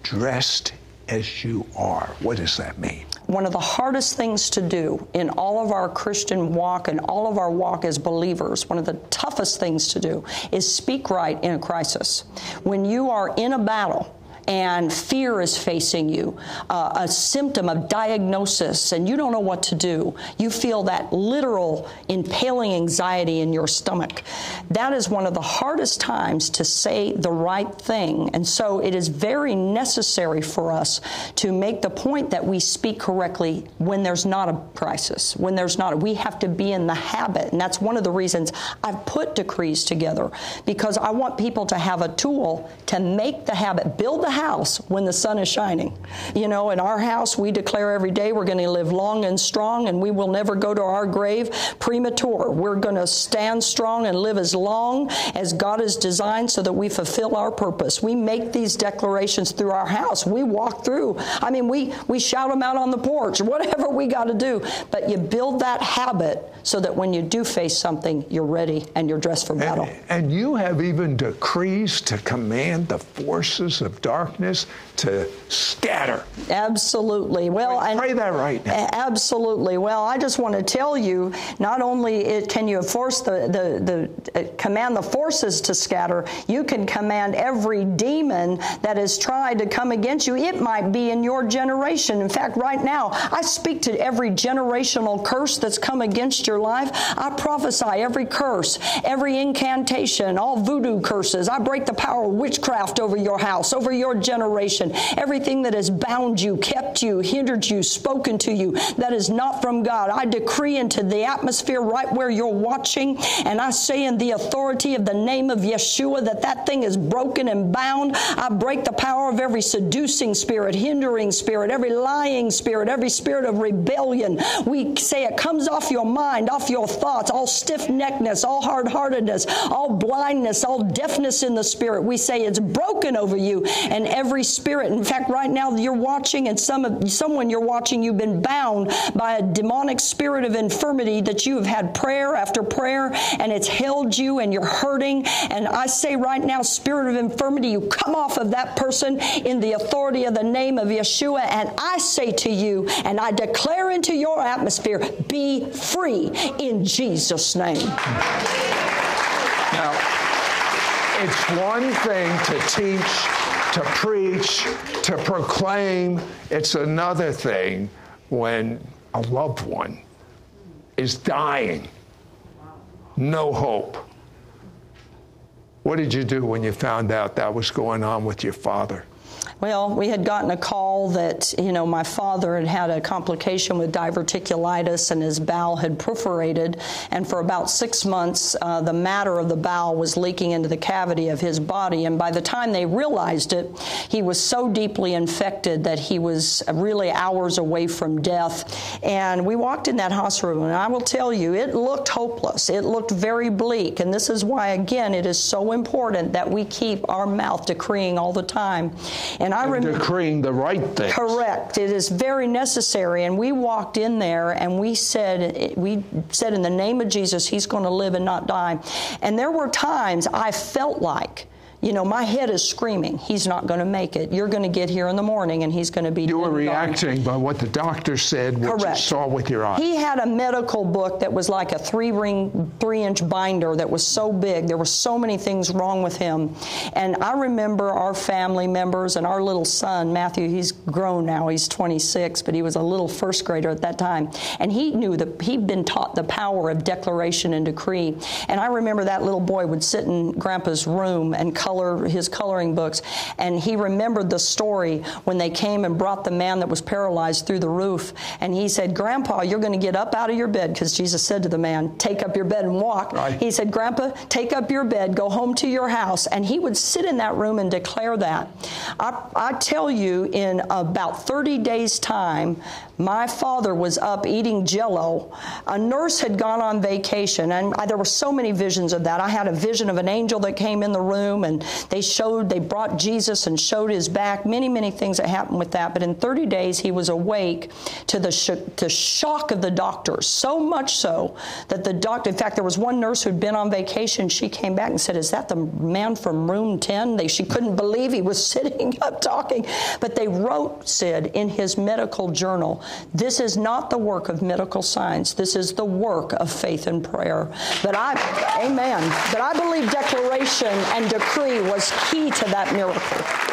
dressed 0.02 0.73
as 1.09 1.44
you 1.44 1.66
are. 1.76 2.06
What 2.21 2.38
does 2.38 2.56
that 2.56 2.78
mean? 2.78 3.04
One 3.26 3.44
of 3.47 3.52
the 3.52 3.59
hardest 3.59 4.16
things 4.16 4.49
to 4.50 4.62
do 4.62 5.06
in 5.12 5.30
all 5.30 5.64
of 5.64 5.71
our 5.71 5.88
Christian 5.88 6.54
walk 6.54 6.88
and 6.88 7.00
all 7.00 7.30
of 7.30 7.37
our 7.37 7.50
walk 7.50 7.85
as 7.85 7.99
believers, 7.99 8.68
one 8.68 8.78
of 8.78 8.87
the 8.87 8.94
toughest 9.11 9.61
things 9.61 9.88
to 9.88 10.00
do 10.00 10.25
is 10.50 10.73
speak 10.73 11.11
right 11.11 11.42
in 11.44 11.52
a 11.52 11.59
crisis. 11.59 12.25
When 12.62 12.85
you 12.85 13.11
are 13.11 13.35
in 13.37 13.52
a 13.52 13.59
battle, 13.59 14.14
and 14.46 14.92
fear 14.92 15.40
is 15.40 15.56
facing 15.56 16.08
you, 16.08 16.38
uh, 16.68 16.92
a 16.96 17.08
symptom 17.08 17.68
of 17.68 17.88
diagnosis, 17.88 18.92
and 18.92 19.08
you 19.08 19.16
don't 19.16 19.32
know 19.32 19.40
what 19.40 19.62
to 19.64 19.74
do. 19.74 20.14
You 20.38 20.50
feel 20.50 20.84
that 20.84 21.12
literal 21.12 21.88
impaling 22.08 22.72
anxiety 22.72 23.40
in 23.40 23.52
your 23.52 23.66
stomach. 23.66 24.22
That 24.70 24.92
is 24.92 25.08
one 25.08 25.26
of 25.26 25.34
the 25.34 25.40
hardest 25.40 26.00
times 26.00 26.50
to 26.50 26.64
say 26.64 27.12
the 27.12 27.30
right 27.30 27.72
thing. 27.74 28.30
And 28.34 28.46
so 28.46 28.80
it 28.80 28.94
is 28.94 29.08
very 29.08 29.54
necessary 29.54 30.42
for 30.42 30.72
us 30.72 31.00
to 31.36 31.52
make 31.52 31.82
the 31.82 31.90
point 31.90 32.30
that 32.30 32.44
we 32.44 32.60
speak 32.60 32.98
correctly 33.00 33.66
when 33.78 34.02
there's 34.02 34.26
not 34.26 34.48
a 34.48 34.60
crisis, 34.74 35.36
when 35.36 35.54
there's 35.54 35.78
not, 35.78 35.92
a, 35.92 35.96
we 35.96 36.14
have 36.14 36.38
to 36.40 36.48
be 36.48 36.72
in 36.72 36.86
the 36.86 36.94
habit. 36.94 37.52
And 37.52 37.60
that's 37.60 37.80
one 37.80 37.96
of 37.96 38.04
the 38.04 38.10
reasons 38.10 38.52
I've 38.82 39.06
put 39.06 39.34
decrees 39.34 39.84
together 39.84 40.30
because 40.66 40.98
I 40.98 41.10
want 41.10 41.38
people 41.38 41.66
to 41.66 41.78
have 41.78 42.02
a 42.02 42.08
tool 42.08 42.70
to 42.86 43.00
make 43.00 43.46
the 43.46 43.54
habit, 43.54 43.96
build 43.96 44.22
the 44.22 44.30
house 44.34 44.78
when 44.88 45.04
the 45.04 45.12
sun 45.12 45.38
is 45.38 45.48
shining. 45.48 45.96
You 46.34 46.48
know, 46.48 46.70
in 46.70 46.80
our 46.80 46.98
house, 46.98 47.38
we 47.38 47.52
declare 47.52 47.92
every 47.92 48.10
day 48.10 48.32
we're 48.32 48.44
going 48.44 48.58
to 48.58 48.68
live 48.68 48.92
long 48.92 49.24
and 49.24 49.38
strong 49.38 49.88
and 49.88 50.00
we 50.00 50.10
will 50.10 50.28
never 50.28 50.56
go 50.56 50.74
to 50.74 50.82
our 50.82 51.06
grave 51.06 51.50
premature. 51.78 52.50
We're 52.50 52.76
going 52.76 52.96
to 52.96 53.06
stand 53.06 53.62
strong 53.62 54.06
and 54.06 54.18
live 54.18 54.36
as 54.36 54.54
long 54.54 55.10
as 55.34 55.52
God 55.52 55.80
has 55.80 55.96
designed 55.96 56.50
so 56.50 56.62
that 56.62 56.72
we 56.72 56.88
fulfill 56.88 57.36
our 57.36 57.50
purpose. 57.50 58.02
We 58.02 58.14
make 58.14 58.52
these 58.52 58.76
declarations 58.76 59.52
through 59.52 59.70
our 59.70 59.86
house. 59.86 60.26
We 60.26 60.42
walk 60.42 60.84
through. 60.84 61.16
I 61.18 61.50
mean, 61.50 61.68
we, 61.68 61.94
we 62.08 62.18
shout 62.18 62.50
them 62.50 62.62
out 62.62 62.76
on 62.76 62.90
the 62.90 62.98
porch, 62.98 63.40
whatever 63.52 63.88
we 63.88 64.08
got 64.08 64.24
to 64.24 64.34
do. 64.34 64.62
But 64.90 65.08
you 65.08 65.16
build 65.16 65.60
that 65.60 65.80
habit 65.80 66.42
so 66.64 66.80
that 66.80 66.94
when 66.94 67.12
you 67.12 67.22
do 67.22 67.44
face 67.44 67.76
something, 67.76 68.24
you're 68.28 68.44
ready 68.46 68.84
and 68.96 69.08
you're 69.08 69.20
dressed 69.20 69.46
for 69.46 69.54
battle. 69.54 69.84
And, 69.84 70.24
and 70.24 70.32
you 70.32 70.56
have 70.56 70.82
even 70.82 71.16
decrees 71.16 72.00
to 72.02 72.18
command 72.18 72.88
the 72.88 72.98
forces 72.98 73.80
of 73.80 74.00
darkness 74.00 74.24
darkness 74.25 74.66
to 74.97 75.28
scatter. 75.49 76.25
Absolutely. 76.50 77.50
Well, 77.50 77.81
pray, 77.81 77.97
pray 77.97 78.12
that 78.14 78.33
right 78.33 78.64
now. 78.64 78.88
Absolutely. 78.93 79.76
Well, 79.76 80.04
I 80.04 80.19
just 80.19 80.38
want 80.38 80.54
to 80.54 80.62
tell 80.62 80.97
you, 80.97 81.33
not 81.59 81.81
only 81.81 82.25
it, 82.25 82.49
can 82.49 82.69
you 82.69 82.83
force 82.83 83.21
the, 83.21 83.49
the, 83.49 84.11
the 84.35 84.40
uh, 84.40 84.57
command 84.57 84.97
the 84.97 85.02
forces 85.02 85.61
to 85.62 85.75
scatter, 85.75 86.25
you 86.49 86.64
can 86.64 86.87
command 86.87 87.35
every 87.35 87.85
demon 87.85 88.59
that 88.83 88.97
has 88.97 89.19
tried 89.19 89.59
to 89.59 89.66
come 89.66 89.93
against 89.93 90.26
you. 90.26 90.37
It 90.37 90.61
might 90.61 90.93
be 90.93 91.11
in 91.11 91.23
your 91.23 91.47
generation. 91.47 92.21
In 92.21 92.28
fact, 92.28 92.57
right 92.57 92.83
now, 92.83 93.11
I 93.12 93.43
speak 93.43 93.83
to 93.83 94.00
every 94.00 94.31
generational 94.31 95.23
curse 95.25 95.59
that's 95.59 95.78
come 95.78 96.00
against 96.00 96.47
your 96.47 96.59
life. 96.59 96.90
I 97.19 97.35
prophesy 97.37 97.85
every 97.85 98.26
curse, 98.26 98.78
every 99.04 99.38
incantation, 99.38 100.38
all 100.38 100.62
voodoo 100.62 101.00
curses. 101.00 101.49
I 101.49 101.59
break 101.59 101.87
the 101.87 101.95
power 101.95 102.25
of 102.25 102.33
witchcraft 102.33 103.00
over 103.00 103.16
your 103.16 103.38
house, 103.38 103.73
over 103.73 103.93
your 103.93 104.13
generation. 104.14 104.92
Everything 105.16 105.62
that 105.62 105.75
has 105.75 105.90
bound 105.90 106.40
you, 106.40 106.56
kept 106.59 107.02
you, 107.02 107.21
hindered 107.21 107.66
you, 107.66 107.83
spoken 107.83 108.38
to 108.38 108.52
you, 108.52 108.73
that 108.97 109.12
is 109.12 109.30
not 109.30 109.62
from 109.62 109.83
God. 109.83 110.11
I 110.11 110.25
decree 110.25 110.76
into 110.76 111.02
the 111.02 111.25
atmosphere 111.25 111.80
right 111.80 112.11
where 112.12 112.30
you're 112.30 112.47
watching, 112.47 113.18
and 113.44 113.61
I 113.61 113.71
say 113.71 114.04
in 114.04 114.18
the 114.18 114.33
authority 114.33 114.94
of 114.94 115.04
the 115.04 115.14
name 115.14 115.50
of 115.50 115.61
Yeshua 115.61 116.25
that 116.25 116.42
that 116.42 116.66
thing 116.66 116.83
is 116.83 116.97
broken 116.97 117.49
and 117.49 117.73
bound. 117.73 118.16
I 118.16 118.49
break 118.49 118.85
the 118.85 118.92
power 118.92 119.30
of 119.30 119.40
every 119.40 119.62
seducing 119.62 120.35
spirit, 120.35 120.75
hindering 120.75 121.33
spirit, 121.33 121.71
every 121.71 121.92
lying 121.92 122.50
spirit, 122.50 122.88
every 122.88 123.11
spirit 123.11 123.44
of 123.44 123.59
rebellion. 123.59 124.38
We 124.66 124.97
say 124.97 125.25
it 125.25 125.37
comes 125.37 125.68
off 125.68 125.90
your 125.90 126.06
mind, 126.06 126.50
off 126.50 126.71
your 126.71 126.87
thoughts, 126.87 127.30
all 127.30 127.47
stiff 127.47 127.88
neckedness, 127.88 128.44
all 128.44 128.62
hard 128.62 128.88
heartedness, 128.88 129.47
all 129.71 129.97
blindness, 129.97 130.64
all 130.64 130.83
deafness 130.83 131.42
in 131.42 131.54
the 131.54 131.64
spirit. 131.64 132.02
We 132.02 132.16
say 132.16 132.42
it's 132.42 132.61
broken 132.61 133.16
over 133.16 133.37
you, 133.37 133.64
and 134.04 134.14
every 134.14 134.44
spirit. 134.44 134.92
In 134.92 135.02
fact, 135.04 135.30
right 135.30 135.50
now 135.50 135.75
you're 135.76 135.92
watching, 135.92 136.49
and 136.49 136.58
some 136.58 136.84
of, 136.84 137.11
someone 137.11 137.50
you're 137.50 137.61
watching, 137.61 138.02
you've 138.02 138.18
been 138.18 138.42
bound 138.42 138.92
by 139.14 139.38
a 139.38 139.42
demonic 139.42 140.00
spirit 140.00 140.44
of 140.44 140.54
infirmity 140.54 141.20
that 141.23 141.46
you 141.46 141.56
have 141.56 141.66
had 141.66 141.94
prayer 141.94 142.34
after 142.34 142.62
prayer, 142.62 143.11
and 143.38 143.52
it's 143.52 143.68
held 143.68 144.16
you, 144.16 144.40
and 144.40 144.52
you're 144.52 144.64
hurting. 144.64 145.26
And 145.50 145.66
I 145.66 145.87
say 145.87 146.16
right 146.16 146.42
now, 146.42 146.62
spirit 146.62 147.08
of 147.08 147.16
infirmity, 147.16 147.68
you 147.68 147.80
come 147.82 148.14
off 148.14 148.37
of 148.37 148.50
that 148.50 148.76
person 148.76 149.18
in 149.20 149.61
the 149.61 149.73
authority 149.73 150.25
of 150.25 150.34
the 150.34 150.42
name 150.42 150.78
of 150.78 150.88
Yeshua, 150.88 151.44
and 151.50 151.70
I 151.78 151.99
say 151.99 152.32
to 152.32 152.50
you, 152.50 152.88
and 153.04 153.18
I 153.18 153.30
declare 153.30 153.90
into 153.90 154.14
your 154.14 154.40
atmosphere, 154.40 155.00
be 155.28 155.64
free 155.70 156.30
in 156.58 156.84
Jesus' 156.84 157.56
name. 157.56 157.87
Now, 159.73 159.92
it's 161.23 161.50
one 161.50 161.90
thing 162.04 162.30
to 162.46 162.58
teach 162.68 163.43
to 163.75 163.81
preach, 163.81 164.64
to 165.02 165.19
proclaim. 165.25 166.21
It's 166.49 166.76
another 166.76 167.33
thing 167.33 167.90
when 168.28 168.81
a 169.14 169.21
loved 169.23 169.66
one 169.66 170.00
is 170.97 171.16
dying, 171.16 171.88
no 173.16 173.52
hope. 173.52 173.97
What 175.83 175.97
did 175.97 176.14
you 176.14 176.23
do 176.23 176.47
when 176.47 176.62
you 176.62 176.71
found 176.71 177.11
out 177.11 177.35
that 177.35 177.52
was 177.52 177.73
going 177.73 178.04
on 178.04 178.25
with 178.25 178.45
your 178.45 178.52
father? 178.52 179.04
Well, 179.61 179.94
we 179.94 180.08
had 180.08 180.25
gotten 180.25 180.50
a 180.50 180.56
call 180.56 181.11
that, 181.11 181.54
you 181.58 181.73
know, 181.73 181.87
my 181.87 182.02
father 182.02 182.56
had 182.56 182.66
had 182.66 182.90
a 182.90 183.00
complication 183.00 183.78
with 183.78 183.92
diverticulitis 183.92 185.11
and 185.11 185.23
his 185.23 185.38
bowel 185.38 185.76
had 185.76 185.99
perforated. 185.99 186.80
And 187.11 187.26
for 187.26 187.40
about 187.40 187.70
six 187.70 188.04
months, 188.04 188.56
uh, 188.61 188.80
the 188.80 188.92
matter 188.92 189.38
of 189.38 189.49
the 189.49 189.56
bowel 189.56 189.94
was 189.96 190.16
leaking 190.16 190.50
into 190.50 190.68
the 190.68 190.76
cavity 190.76 191.28
of 191.28 191.40
his 191.40 191.61
body. 191.61 192.04
And 192.04 192.18
by 192.18 192.30
the 192.30 192.42
time 192.42 192.73
they 192.73 192.84
realized 192.84 193.52
it, 193.52 193.78
he 194.08 194.23
was 194.23 194.40
so 194.40 194.68
deeply 194.68 195.14
infected 195.14 195.84
that 195.84 195.99
he 195.99 196.18
was 196.18 196.62
really 196.73 197.11
hours 197.11 197.58
away 197.58 197.87
from 197.87 198.20
death. 198.20 198.99
And 199.04 199.46
we 199.46 199.56
walked 199.56 199.88
in 199.88 199.96
that 199.96 200.12
hospital, 200.12 200.64
and 200.64 200.73
I 200.75 200.88
will 200.88 201.00
tell 201.00 201.32
you, 201.32 201.54
it 201.54 201.75
looked 201.75 202.08
hopeless. 202.08 202.68
It 202.68 202.82
looked 202.82 203.12
very 203.12 203.50
bleak. 203.50 204.00
And 204.00 204.12
this 204.12 204.28
is 204.28 204.44
why, 204.44 204.68
again, 204.68 205.14
it 205.14 205.26
is 205.26 205.38
so 205.38 205.73
important 205.73 206.32
that 206.32 206.50
we 206.50 206.64
keep 206.64 207.08
our 207.08 207.26
mouth 207.26 207.66
decreeing 207.66 208.18
all 208.18 208.32
the 208.32 208.42
time. 208.42 208.94
And 209.44 209.52
I 209.52 209.64
remember 209.66 209.98
decreeing 209.98 210.40
the 210.40 210.52
right 210.52 210.82
thing. 210.96 211.12
Correct. 211.12 211.76
It 211.76 211.90
is 211.90 212.08
very 212.08 212.46
necessary. 212.46 213.24
And 213.24 213.36
we 213.36 213.52
walked 213.52 213.98
in 213.98 214.18
there 214.18 214.52
and 214.52 214.78
we 214.78 214.94
said, 214.94 215.74
we 215.76 216.02
said 216.30 216.54
in 216.54 216.62
the 216.62 216.70
name 216.70 217.02
of 217.02 217.08
Jesus, 217.08 217.46
he's 217.46 217.66
going 217.66 217.84
to 217.84 217.90
live 217.90 218.14
and 218.14 218.24
not 218.24 218.46
die. 218.46 218.78
And 219.20 219.38
there 219.38 219.50
were 219.50 219.68
times 219.68 220.26
I 220.26 220.50
felt 220.50 221.02
like 221.02 221.46
you 221.81 221.93
know, 221.93 222.04
my 222.04 222.23
head 222.23 222.49
is 222.49 222.66
screaming, 222.66 223.19
he's 223.19 223.47
not 223.47 223.66
going 223.66 223.81
to 223.81 223.85
make 223.85 224.16
it. 224.16 224.33
You're 224.33 224.49
going 224.49 224.62
to 224.62 224.69
get 224.69 224.88
here 224.88 225.09
in 225.09 225.16
the 225.16 225.23
morning 225.23 225.64
and 225.64 225.73
he's 225.73 225.90
going 225.90 226.07
to 226.07 226.11
be 226.11 226.25
You 226.25 226.38
were 226.38 226.50
reacting 226.50 227.23
by 227.23 227.37
what 227.37 227.59
the 227.59 227.69
doctor 227.69 228.16
said, 228.16 228.57
what 228.57 228.78
Correct. 228.81 228.97
you 228.97 229.02
saw 229.02 229.28
with 229.28 229.50
your 229.50 229.66
eyes. 229.66 229.81
He 229.81 229.95
had 229.97 230.19
a 230.19 230.26
medical 230.26 230.85
book 230.85 231.21
that 231.21 231.33
was 231.33 231.49
like 231.49 231.73
a 231.73 231.78
three 231.78 232.11
ring, 232.11 232.73
three 232.81 233.02
inch 233.02 233.28
binder 233.28 233.76
that 233.76 233.88
was 233.88 234.07
so 234.07 234.33
big. 234.33 234.66
There 234.66 234.78
were 234.78 234.85
so 234.85 235.19
many 235.19 235.37
things 235.37 235.71
wrong 235.73 236.02
with 236.02 236.16
him. 236.16 236.54
And 236.95 237.16
I 237.16 237.38
remember 237.38 237.90
our 237.90 238.14
family 238.14 238.66
members 238.66 239.16
and 239.16 239.26
our 239.26 239.43
little 239.43 239.64
son, 239.66 240.12
Matthew, 240.12 240.49
he's 240.49 240.73
grown 240.73 241.26
now, 241.26 241.49
he's 241.49 241.69
26, 241.69 242.43
but 242.43 242.54
he 242.54 242.62
was 242.62 242.76
a 242.76 242.83
little 242.83 243.09
first 243.09 243.45
grader 243.45 243.69
at 243.69 243.83
that 243.83 243.99
time. 243.99 244.31
And 244.59 244.73
he 244.73 244.93
knew 244.93 245.19
that 245.19 245.43
he'd 245.43 245.66
been 245.66 245.85
taught 245.85 246.14
the 246.14 246.25
power 246.25 246.71
of 246.71 246.83
declaration 246.83 247.52
and 247.52 247.66
decree. 247.66 248.16
And 248.49 248.59
I 248.59 248.66
remember 248.66 249.04
that 249.04 249.23
little 249.23 249.40
boy 249.40 249.66
would 249.66 249.85
sit 249.85 250.04
in 250.04 250.33
Grandpa's 250.33 250.87
room 250.87 251.35
and 251.35 251.54
color 251.54 251.74
color 251.75 252.07
his 252.07 252.28
coloring 252.28 252.75
books, 252.75 253.02
and 253.38 253.59
he 253.59 253.75
remembered 253.75 254.31
the 254.31 254.38
story 254.38 254.99
when 255.25 255.38
they 255.38 255.50
came 255.50 255.85
and 255.85 255.99
brought 255.99 256.23
the 256.25 256.31
man 256.31 256.61
that 256.61 256.69
was 256.69 256.81
paralyzed 256.81 257.47
through 257.47 257.59
the 257.59 257.69
roof, 257.69 258.12
and 258.40 258.54
he 258.54 258.69
said, 258.69 258.95
"Grandpa, 258.95 259.43
you're 259.43 259.59
going 259.59 259.73
to 259.73 259.85
get 259.87 259.97
up 259.97 260.14
out 260.14 260.31
of 260.31 260.37
your 260.37 260.47
bed," 260.47 260.73
because 260.73 260.97
Jesus 260.97 261.23
said 261.23 261.43
to 261.43 261.49
the 261.49 261.59
man, 261.59 261.97
"Take 261.99 262.23
up 262.23 262.37
your 262.37 262.45
bed 262.45 262.64
and 262.64 262.81
walk." 262.81 263.12
Right. 263.12 263.40
He 263.40 263.50
said, 263.50 263.73
"Grandpa, 263.73 264.11
take 264.28 264.52
up 264.52 264.71
your 264.71 264.85
bed, 264.85 265.16
go 265.16 265.28
home 265.28 265.54
to 265.57 265.69
your 265.69 265.88
house," 265.88 266.26
and 266.28 266.45
he 266.45 266.59
would 266.61 266.76
sit 266.76 267.04
in 267.04 267.16
that 267.16 267.35
room 267.35 267.59
and 267.59 267.71
declare 267.71 268.16
that. 268.19 268.49
I, 269.00 269.21
I 269.35 269.52
tell 269.54 269.90
you, 269.90 270.31
in 270.33 270.61
about 270.71 271.26
30 271.26 271.59
days' 271.59 271.99
time, 271.99 272.62
my 272.99 273.26
father 273.26 273.75
was 273.75 273.99
up 273.99 274.26
eating 274.26 274.64
jello. 274.64 275.37
A 275.66 275.76
nurse 275.76 276.21
had 276.21 276.38
gone 276.38 276.61
on 276.61 276.81
vacation, 276.81 277.50
and 277.50 277.75
I, 277.75 277.87
there 277.87 277.97
were 277.97 278.04
so 278.04 278.31
many 278.31 278.52
visions 278.52 278.93
of 278.93 279.02
that. 279.04 279.19
I 279.21 279.28
had 279.28 279.49
a 279.49 279.52
vision 279.52 279.90
of 279.90 279.97
an 279.99 280.09
angel 280.09 280.38
that 280.40 280.54
came 280.54 280.85
in 280.85 280.93
the 280.93 281.00
room, 281.00 281.43
and 281.43 281.53
they 281.90 282.00
showed, 282.00 282.49
they 282.49 282.58
brought 282.58 282.99
Jesus 282.99 283.46
and 283.46 283.58
showed 283.58 283.90
his 283.90 284.08
back. 284.08 284.46
Many, 284.46 284.68
many 284.68 284.90
things 284.90 285.18
that 285.18 285.28
happened 285.28 285.58
with 285.58 285.70
that. 285.73 285.92
But 285.92 286.02
in 286.02 286.14
30 286.14 286.46
days, 286.46 286.78
he 286.78 286.90
was 286.90 287.08
awake 287.08 287.70
to 288.06 288.18
the 288.18 288.32
sh- 288.32 288.50
to 288.76 288.88
shock 288.88 289.50
of 289.50 289.61
the 289.61 289.70
doctors. 289.70 290.26
So 290.26 290.58
much 290.58 290.96
so 290.96 291.37
that 291.68 291.84
the 291.84 291.92
doctor, 291.92 292.30
in 292.30 292.37
fact, 292.37 292.56
there 292.56 292.64
was 292.64 292.78
one 292.78 293.00
nurse 293.00 293.23
who'd 293.23 293.40
been 293.40 293.54
on 293.54 293.70
vacation. 293.70 294.28
She 294.28 294.49
came 294.49 294.75
back 294.75 294.90
and 294.90 295.00
said, 295.00 295.16
"Is 295.16 295.30
that 295.30 295.49
the 295.49 295.56
man 295.56 296.16
from 296.16 296.50
room 296.50 296.78
10?" 296.78 297.16
They, 297.16 297.28
she 297.28 297.44
couldn't 297.44 297.76
believe 297.76 298.12
he 298.12 298.23
was 298.23 298.44
sitting 298.54 298.99
up 299.02 299.20
talking. 299.20 299.66
But 300.00 300.16
they 300.16 300.28
wrote 300.28 300.88
Sid 300.88 301.32
in 301.34 301.49
his 301.49 301.76
medical 301.76 302.30
journal 302.30 302.82
this 303.12 303.40
is 303.40 303.56
not 303.56 303.90
the 303.90 303.99
work 303.99 304.28
of 304.28 304.42
medical 304.42 304.82
science. 304.82 305.34
This 305.34 305.56
is 305.56 305.73
the 305.73 305.84
work 305.84 306.32
of 306.34 306.50
faith 306.50 306.87
and 306.87 307.02
prayer. 307.02 307.50
But 307.82 307.94
I, 307.94 308.12
amen. 308.64 309.00
But 309.32 309.40
I 309.40 309.52
believe 309.52 309.90
declaration 309.90 310.68
and 310.68 311.08
decree 311.08 311.43
was 311.44 311.92
key 312.10 312.30
to 312.30 312.44
that 312.46 312.72
miracle. 312.72 313.43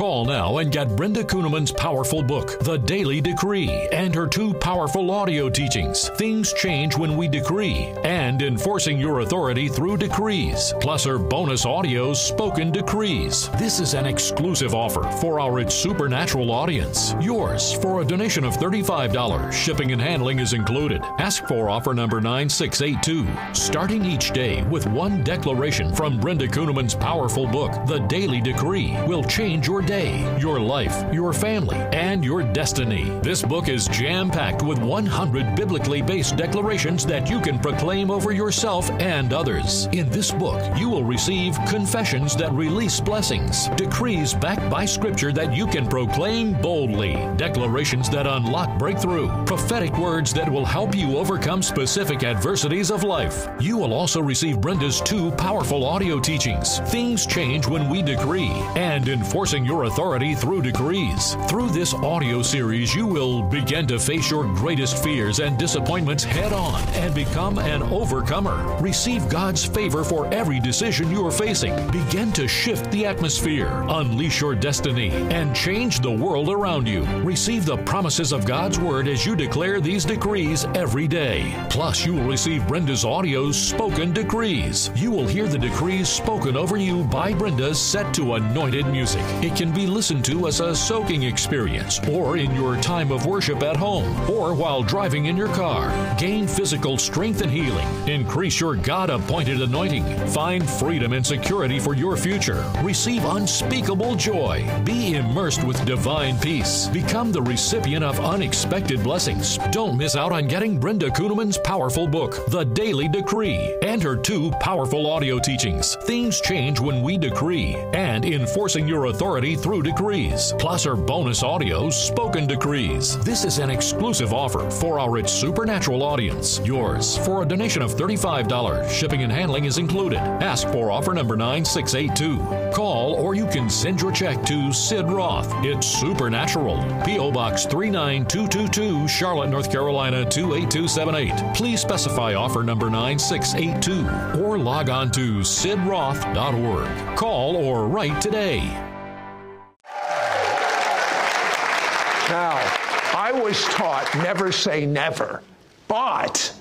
Call 0.00 0.24
now 0.24 0.56
and 0.56 0.72
get 0.72 0.96
Brenda 0.96 1.22
Kunneman's 1.22 1.70
powerful 1.70 2.22
book, 2.22 2.58
The 2.60 2.78
Daily 2.78 3.20
Decree, 3.20 3.86
and 3.92 4.14
her 4.14 4.26
two 4.26 4.54
powerful 4.54 5.10
audio 5.10 5.50
teachings, 5.50 6.08
Things 6.16 6.54
Change 6.54 6.96
When 6.96 7.18
We 7.18 7.28
Decree, 7.28 7.92
and 8.02 8.40
Enforcing 8.40 8.98
Your 8.98 9.20
Authority 9.20 9.68
Through 9.68 9.98
Decrees, 9.98 10.72
plus 10.80 11.04
her 11.04 11.18
bonus 11.18 11.66
audios, 11.66 12.16
Spoken 12.16 12.72
Decrees. 12.72 13.50
This 13.58 13.78
is 13.78 13.92
an 13.92 14.06
exclusive 14.06 14.74
offer 14.74 15.02
for 15.20 15.38
our 15.38 15.60
It's 15.60 15.74
Supernatural 15.74 16.50
audience. 16.50 17.14
Yours 17.20 17.74
for 17.74 18.00
a 18.00 18.04
donation 18.06 18.42
of 18.42 18.56
$35. 18.56 19.52
Shipping 19.52 19.92
and 19.92 20.00
handling 20.00 20.38
is 20.38 20.54
included. 20.54 21.02
Ask 21.18 21.46
for 21.46 21.68
offer 21.68 21.92
number 21.92 22.22
9682. 22.22 23.28
Starting 23.52 24.06
each 24.06 24.30
day 24.30 24.62
with 24.62 24.86
one 24.86 25.22
declaration 25.24 25.94
from 25.94 26.18
Brenda 26.18 26.48
Kunneman's 26.48 26.94
powerful 26.94 27.46
book, 27.46 27.72
The 27.86 27.98
Daily 28.08 28.40
Decree, 28.40 28.96
will 29.06 29.22
change 29.22 29.68
your 29.68 29.82
day, 29.90 30.38
your 30.38 30.60
life, 30.60 30.94
your 31.12 31.32
family, 31.32 31.76
and 31.92 32.24
your 32.24 32.44
destiny. 32.44 33.10
This 33.22 33.42
book 33.42 33.68
is 33.68 33.88
jam 33.88 34.30
packed 34.30 34.62
with 34.62 34.78
100 34.78 35.56
biblically 35.56 36.00
based 36.00 36.36
declarations 36.36 37.04
that 37.06 37.28
you 37.28 37.40
can 37.40 37.58
proclaim 37.58 38.08
over 38.08 38.30
yourself 38.30 38.88
and 39.00 39.32
others. 39.32 39.88
In 39.90 40.08
this 40.08 40.30
book, 40.30 40.62
you 40.78 40.88
will 40.88 41.02
receive 41.02 41.58
confessions 41.66 42.36
that 42.36 42.52
release 42.52 43.00
blessings, 43.00 43.66
decrees 43.70 44.32
backed 44.32 44.70
by 44.70 44.84
scripture 44.84 45.32
that 45.32 45.56
you 45.56 45.66
can 45.66 45.88
proclaim 45.88 46.52
boldly, 46.52 47.14
declarations 47.36 48.08
that 48.10 48.28
unlock 48.28 48.78
breakthrough, 48.78 49.26
prophetic 49.44 49.98
words 49.98 50.32
that 50.34 50.48
will 50.48 50.64
help 50.64 50.94
you 50.94 51.18
overcome 51.18 51.62
specific 51.62 52.22
adversities 52.22 52.92
of 52.92 53.02
life. 53.02 53.48
You 53.58 53.76
will 53.76 53.92
also 53.92 54.22
receive 54.22 54.60
Brenda's 54.60 55.00
two 55.00 55.32
powerful 55.32 55.84
audio 55.84 56.20
teachings 56.20 56.78
Things 56.90 57.26
Change 57.26 57.66
When 57.66 57.90
We 57.90 58.02
Decree 58.02 58.52
and 58.76 59.08
Enforcing 59.08 59.64
Your 59.64 59.79
authority 59.84 60.34
through 60.34 60.62
decrees. 60.62 61.36
Through 61.48 61.70
this 61.70 61.94
audio 61.94 62.42
series, 62.42 62.94
you 62.94 63.06
will 63.06 63.42
begin 63.42 63.86
to 63.88 63.98
face 63.98 64.30
your 64.30 64.44
greatest 64.54 65.02
fears 65.02 65.40
and 65.40 65.58
disappointments 65.58 66.24
head 66.24 66.52
on 66.52 66.80
and 66.90 67.14
become 67.14 67.58
an 67.58 67.82
overcomer. 67.82 68.76
Receive 68.80 69.28
God's 69.28 69.64
favor 69.64 70.04
for 70.04 70.26
every 70.32 70.60
decision 70.60 71.10
you 71.10 71.26
are 71.26 71.30
facing. 71.30 71.74
Begin 71.90 72.32
to 72.32 72.46
shift 72.48 72.90
the 72.90 73.06
atmosphere, 73.06 73.84
unleash 73.88 74.40
your 74.40 74.54
destiny, 74.54 75.10
and 75.10 75.54
change 75.54 76.00
the 76.00 76.10
world 76.10 76.48
around 76.48 76.86
you. 76.86 77.04
Receive 77.22 77.64
the 77.64 77.78
promises 77.78 78.32
of 78.32 78.46
God's 78.46 78.78
Word 78.78 79.08
as 79.08 79.24
you 79.24 79.36
declare 79.36 79.80
these 79.80 80.04
decrees 80.04 80.64
every 80.74 81.08
day. 81.08 81.54
Plus, 81.70 82.04
you 82.04 82.14
will 82.14 82.24
receive 82.24 82.66
Brenda's 82.66 83.04
audio's 83.04 83.60
spoken 83.60 84.12
decrees. 84.12 84.90
You 84.94 85.10
will 85.10 85.26
hear 85.26 85.46
the 85.46 85.58
decrees 85.58 86.08
spoken 86.08 86.56
over 86.56 86.76
you 86.76 87.04
by 87.04 87.32
Brenda 87.32 87.74
set 87.74 88.12
to 88.14 88.34
anointed 88.34 88.86
music. 88.86 89.22
It 89.42 89.56
can 89.56 89.69
be 89.74 89.86
listened 89.86 90.24
to 90.26 90.46
as 90.46 90.60
a 90.60 90.74
soaking 90.74 91.22
experience 91.22 92.00
or 92.08 92.36
in 92.36 92.54
your 92.54 92.76
time 92.76 93.10
of 93.12 93.26
worship 93.26 93.62
at 93.62 93.76
home 93.76 94.08
or 94.30 94.54
while 94.54 94.82
driving 94.82 95.26
in 95.26 95.36
your 95.36 95.48
car. 95.48 95.90
Gain 96.18 96.46
physical 96.46 96.98
strength 96.98 97.42
and 97.42 97.50
healing. 97.50 97.86
Increase 98.08 98.60
your 98.60 98.76
God 98.76 99.10
appointed 99.10 99.60
anointing. 99.60 100.04
Find 100.28 100.68
freedom 100.68 101.12
and 101.12 101.24
security 101.24 101.78
for 101.78 101.94
your 101.94 102.16
future. 102.16 102.64
Receive 102.82 103.24
unspeakable 103.24 104.16
joy. 104.16 104.66
Be 104.84 105.16
immersed 105.16 105.64
with 105.64 105.84
divine 105.84 106.38
peace. 106.38 106.88
Become 106.88 107.32
the 107.32 107.42
recipient 107.42 108.04
of 108.04 108.18
unexpected 108.20 109.02
blessings. 109.02 109.58
Don't 109.70 109.96
miss 109.96 110.16
out 110.16 110.32
on 110.32 110.46
getting 110.46 110.78
Brenda 110.78 111.08
Kunneman's 111.10 111.58
powerful 111.58 112.08
book, 112.08 112.46
The 112.48 112.64
Daily 112.64 113.08
Decree, 113.08 113.76
and 113.82 114.02
her 114.02 114.16
two 114.16 114.50
powerful 114.60 115.06
audio 115.10 115.38
teachings, 115.38 115.96
Things 116.04 116.40
Change 116.40 116.80
When 116.80 117.02
We 117.02 117.18
Decree, 117.18 117.76
and 117.92 118.24
Enforcing 118.24 118.88
Your 118.88 119.06
Authority 119.06 119.56
Through 119.62 119.82
Decrees, 119.82 120.54
plus 120.58 120.84
her 120.84 120.96
bonus 120.96 121.42
audios, 121.42 121.92
Spoken 121.92 122.46
Decrees. 122.46 123.18
This 123.18 123.44
is 123.44 123.58
an 123.58 123.68
exclusive 123.68 124.32
offer 124.32 124.70
for 124.70 124.98
our 124.98 125.18
It's 125.18 125.30
Supernatural 125.30 126.02
audience. 126.02 126.60
Yours 126.64 127.18
for 127.18 127.42
a 127.42 127.44
donation 127.44 127.82
of 127.82 127.94
$35. 127.94 128.88
Shipping 128.88 129.22
and 129.22 129.30
handling 129.30 129.66
is 129.66 129.76
included. 129.76 130.18
Ask 130.18 130.66
for 130.68 130.90
offer 130.90 131.12
number 131.12 131.36
9682. 131.36 132.72
Call 132.74 133.12
or 133.14 133.34
you 133.34 133.46
can 133.46 133.68
send 133.68 134.00
your 134.00 134.12
check 134.12 134.42
to 134.46 134.72
Sid 134.72 135.10
Roth. 135.10 135.52
It's 135.62 135.86
Supernatural. 135.86 136.78
P.O. 137.04 137.30
Box 137.30 137.66
39222, 137.66 139.06
Charlotte, 139.08 139.50
North 139.50 139.70
Carolina 139.70 140.24
28278. 140.24 141.54
Please 141.54 141.82
specify 141.82 142.32
offer 142.32 142.62
number 142.62 142.88
9682 142.88 144.42
or 144.42 144.56
log 144.56 144.88
on 144.88 145.10
to 145.10 145.40
sidroth.org. 145.40 147.16
Call 147.18 147.56
or 147.56 147.86
write 147.88 148.22
today. 148.22 148.89
Now, 152.30 152.58
I 153.12 153.32
was 153.32 153.60
taught 153.64 154.08
never 154.14 154.52
say 154.52 154.86
never, 154.86 155.42
but 155.88 156.54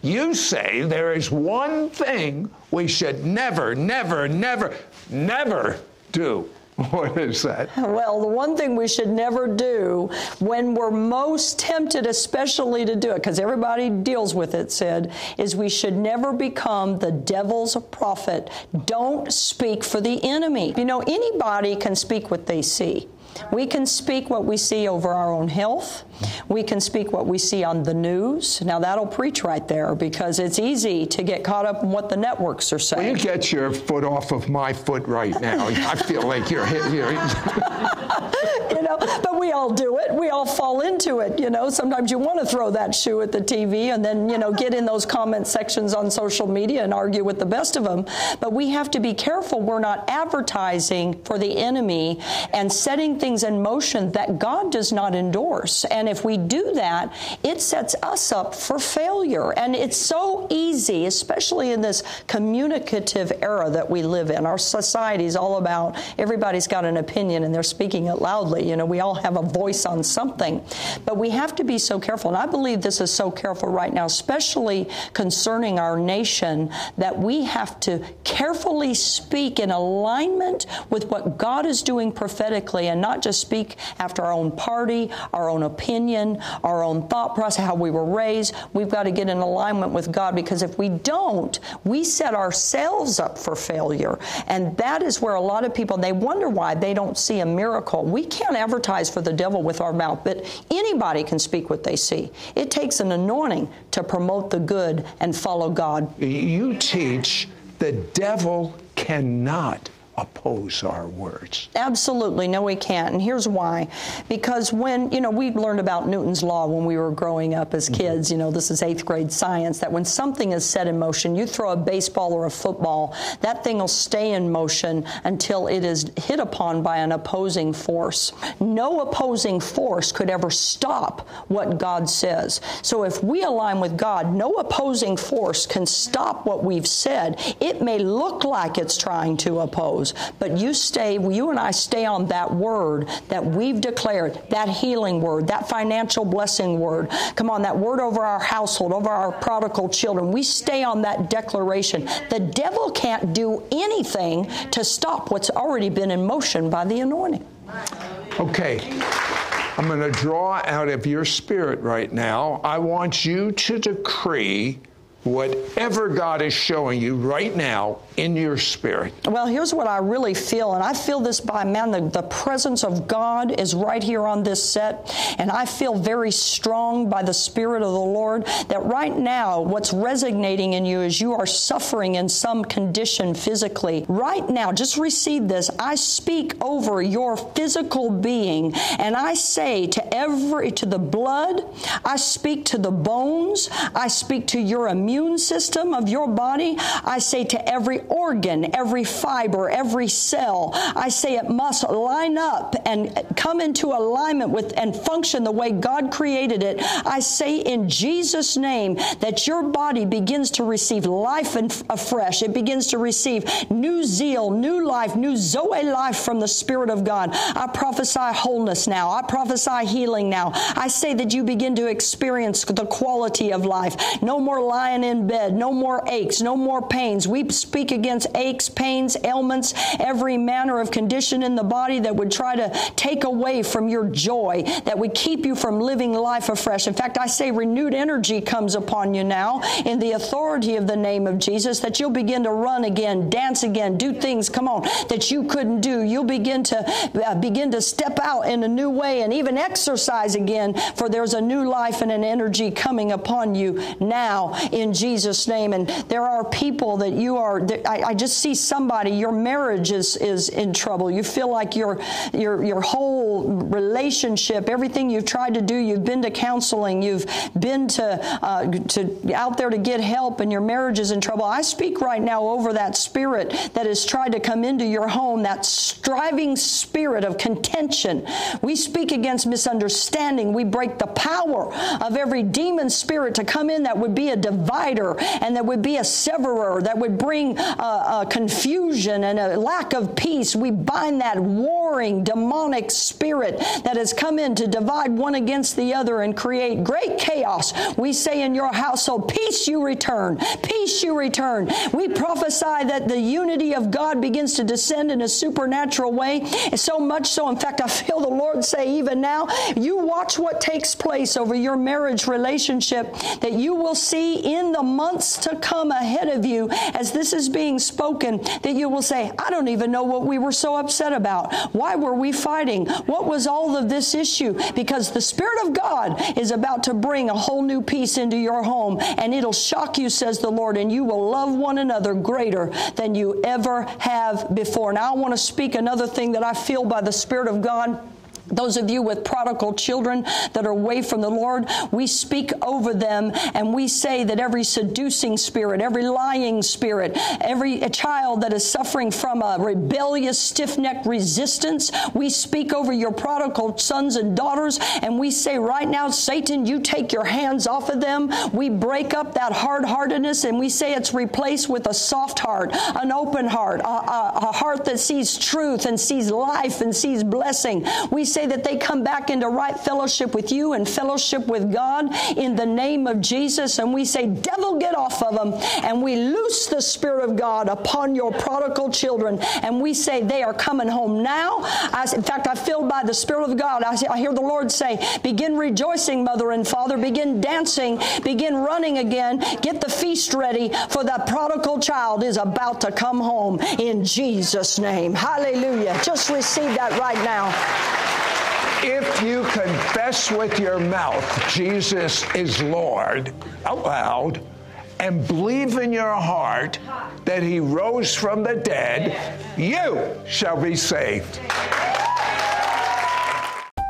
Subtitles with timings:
[0.00, 4.76] you say there is one thing we should never, never, never,
[5.10, 5.80] never
[6.12, 6.48] do.
[6.90, 7.76] What is that?
[7.76, 13.10] Well, the one thing we should never do when we're most tempted, especially to do
[13.10, 18.50] it, because everybody deals with it, said, is we should never become the devil's prophet.
[18.86, 20.74] Don't speak for the enemy.
[20.76, 23.08] You know, anybody can speak what they see.
[23.52, 26.04] We can speak what we see over our own health.
[26.48, 28.62] We can speak what we see on the news.
[28.62, 32.16] Now, that'll preach right there because it's easy to get caught up in what the
[32.16, 33.12] networks are saying.
[33.12, 35.66] Will you get your foot off of my foot right now?
[35.66, 36.82] I feel like you're hit.
[36.92, 37.12] You're,
[38.70, 40.14] you know, but we all do it.
[40.14, 41.40] We all fall into it.
[41.40, 44.38] You know, sometimes you want to throw that shoe at the TV and then, you
[44.38, 47.82] know, get in those comment sections on social media and argue with the best of
[47.82, 48.06] them.
[48.38, 52.20] But we have to be careful we're not advertising for the enemy
[52.52, 55.84] and setting things in motion that God does not endorse.
[55.86, 59.50] And if we do that, it sets us up for failure.
[59.58, 64.46] And it's so easy, especially in this communicative era that we live in.
[64.46, 68.68] Our society is all about everybody's got an opinion and they're speaking it loudly.
[68.68, 70.64] You know, we all have a voice on something.
[71.04, 72.30] But we have to be so careful.
[72.30, 77.44] And I believe this is so careful right now, especially concerning our nation, that we
[77.44, 83.40] have to carefully speak in alignment with what God is doing prophetically and not just
[83.40, 88.04] speak after our own party, our own opinion, our own thought process, how we were
[88.04, 88.54] raised.
[88.72, 93.18] We've got to get in alignment with God because if we don't, we set ourselves
[93.18, 94.18] up for failure.
[94.46, 97.46] And that is where a lot of people, they wonder why they don't see a
[97.46, 98.04] miracle.
[98.04, 101.96] We can't advertise for the devil with our mouth, but anybody can speak what they
[101.96, 102.30] see.
[102.54, 106.20] It takes an anointing to promote the good and follow God.
[106.20, 111.68] You teach the devil cannot oppose our words.
[111.74, 113.14] Absolutely, no, we can't.
[113.14, 113.88] And here's why.
[114.28, 117.86] Because when, you know, we learned about Newton's Law when we were growing up as
[117.86, 117.94] mm-hmm.
[117.94, 121.34] kids, you know, this is eighth grade science, that when something is set in motion,
[121.34, 125.82] you throw a baseball or a football, that thing will stay in motion until it
[125.82, 128.32] is hit upon by an opposing force.
[128.60, 132.60] No opposing force could ever stop what God says.
[132.82, 137.40] So if we align with God, no opposing force can stop what we've said.
[137.60, 140.01] It may look like it's trying to oppose
[140.38, 145.20] but you stay, you and I stay on that word that we've declared, that healing
[145.20, 147.10] word, that financial blessing word.
[147.36, 150.32] Come on, that word over our household, over our prodigal children.
[150.32, 152.08] We stay on that declaration.
[152.30, 157.46] The devil can't do anything to stop what's already been in motion by the anointing.
[158.40, 158.80] Okay.
[159.78, 162.60] I'm going to draw out of your spirit right now.
[162.62, 164.78] I want you to decree
[165.24, 169.14] whatever God is showing you right now in your spirit.
[169.24, 172.82] Well, here's what I really feel, and I feel this by man, the, the presence
[172.82, 177.32] of God is right here on this set, and I feel very strong by the
[177.32, 182.16] Spirit of the Lord that right now what's resonating in you is you are suffering
[182.16, 184.04] in some condition physically.
[184.08, 185.70] Right now, just receive this.
[185.78, 191.64] I speak over your physical being, and I say to every, to the blood,
[192.04, 197.18] I speak to the bones, I speak to your immune system of your body, I
[197.18, 200.70] say to every organ, every fiber, every cell.
[200.74, 205.70] I say it must line up and come into alignment with and function the way
[205.72, 206.78] God created it.
[207.06, 211.56] I say in Jesus' name that your body begins to receive life
[211.90, 212.42] afresh.
[212.42, 217.04] It begins to receive new zeal, new life, new Zoe life from the Spirit of
[217.04, 217.30] God.
[217.32, 219.10] I prophesy wholeness now.
[219.10, 220.52] I prophesy healing now.
[220.54, 223.96] I say that you begin to experience the quality of life.
[224.22, 227.26] No more lying in bed, no more aches, no more pains.
[227.26, 232.30] We speak against aches, pains, ailments, every manner of condition in the body that would
[232.30, 236.86] try to take away from your joy, that would keep you from living life afresh.
[236.86, 240.96] In fact, I say renewed energy comes upon you now in the authority of the
[240.96, 244.82] name of Jesus, that you'll begin to run again, dance again, do things, come on,
[245.08, 246.02] that you couldn't do.
[246.02, 246.78] You'll begin to
[247.24, 251.34] uh, begin to step out in a new way and even exercise again, for there's
[251.34, 255.72] a new life and an energy coming upon you now in Jesus' name.
[255.72, 260.16] And there are people that you are I, I, just see somebody, your marriage is,
[260.16, 261.10] is in trouble.
[261.10, 262.00] You feel like your,
[262.32, 267.26] your, your whole relationship, everything you've tried to do, you've been to counseling, you've
[267.58, 271.44] been to, uh, to out there to get help, and your marriage is in trouble.
[271.44, 275.42] I speak right now over that spirit that has tried to come into your home,
[275.42, 278.26] that striving spirit of contention.
[278.60, 280.52] We speak against misunderstanding.
[280.52, 284.36] We break the power of every demon spirit to come in that would be a
[284.82, 289.94] divider and that would be a severer, that would bring uh, confusion and a lack
[289.94, 290.56] of peace.
[290.56, 295.94] We bind that warring demonic spirit that has come in to divide one against the
[295.94, 297.72] other and create great chaos.
[297.96, 301.70] We say in your household, peace you return, peace you return.
[301.92, 306.44] We prophesy that the unity of God begins to descend in a supernatural way.
[306.74, 310.60] So much so, in fact, I feel the Lord say even now, you watch what
[310.60, 315.90] takes place over your marriage relationship that you will see in the months to come
[315.90, 319.90] ahead of you as this is being spoken that you will say, I don't even
[319.90, 321.54] know what we were so upset about.
[321.74, 322.86] Why were we fighting?
[323.06, 324.58] What was all of this issue?
[324.74, 328.62] Because the Spirit of God is about to bring a whole new peace into your
[328.62, 332.72] home and it'll shock you, says the Lord, and you will love one another greater
[332.96, 334.92] than you ever have before.
[334.92, 338.00] Now, I want to speak another thing that I feel by the Spirit of God
[338.48, 342.94] those of you with prodigal children that are away from the Lord, we speak over
[342.94, 348.68] them and we say that every seducing spirit, every lying spirit, every child that is
[348.68, 354.78] suffering from a rebellious, stiff necked resistance, we speak over your prodigal sons and daughters
[355.02, 358.30] and we say right now, Satan, you take your hands off of them.
[358.52, 362.70] We break up that hard heartedness and we say it's replaced with a soft heart,
[362.72, 367.22] an open heart, a, a, a heart that sees truth and sees life and sees
[367.24, 367.86] blessing.
[368.10, 372.14] We say that they come back into right fellowship with you and fellowship with God
[372.36, 373.78] in the name of Jesus.
[373.78, 375.52] And we say, Devil, get off of them.
[375.84, 379.38] And we loose the Spirit of God upon your prodigal children.
[379.62, 381.58] And we say, they are coming home now.
[381.62, 384.70] I, in fact, I feel by the Spirit of God, I, I hear the Lord
[384.72, 390.70] say, begin rejoicing, mother and father, begin dancing, begin running again, get the feast ready,
[390.88, 395.14] for that prodigal child is about to come home in Jesus' name.
[395.14, 396.00] Hallelujah.
[396.02, 398.21] Just receive that right now.
[398.84, 403.32] If you confess with your mouth Jesus is Lord
[403.64, 404.40] out loud
[404.98, 406.78] and believe in your heart
[407.24, 409.16] that he rose from the dead,
[409.56, 411.40] you shall be saved.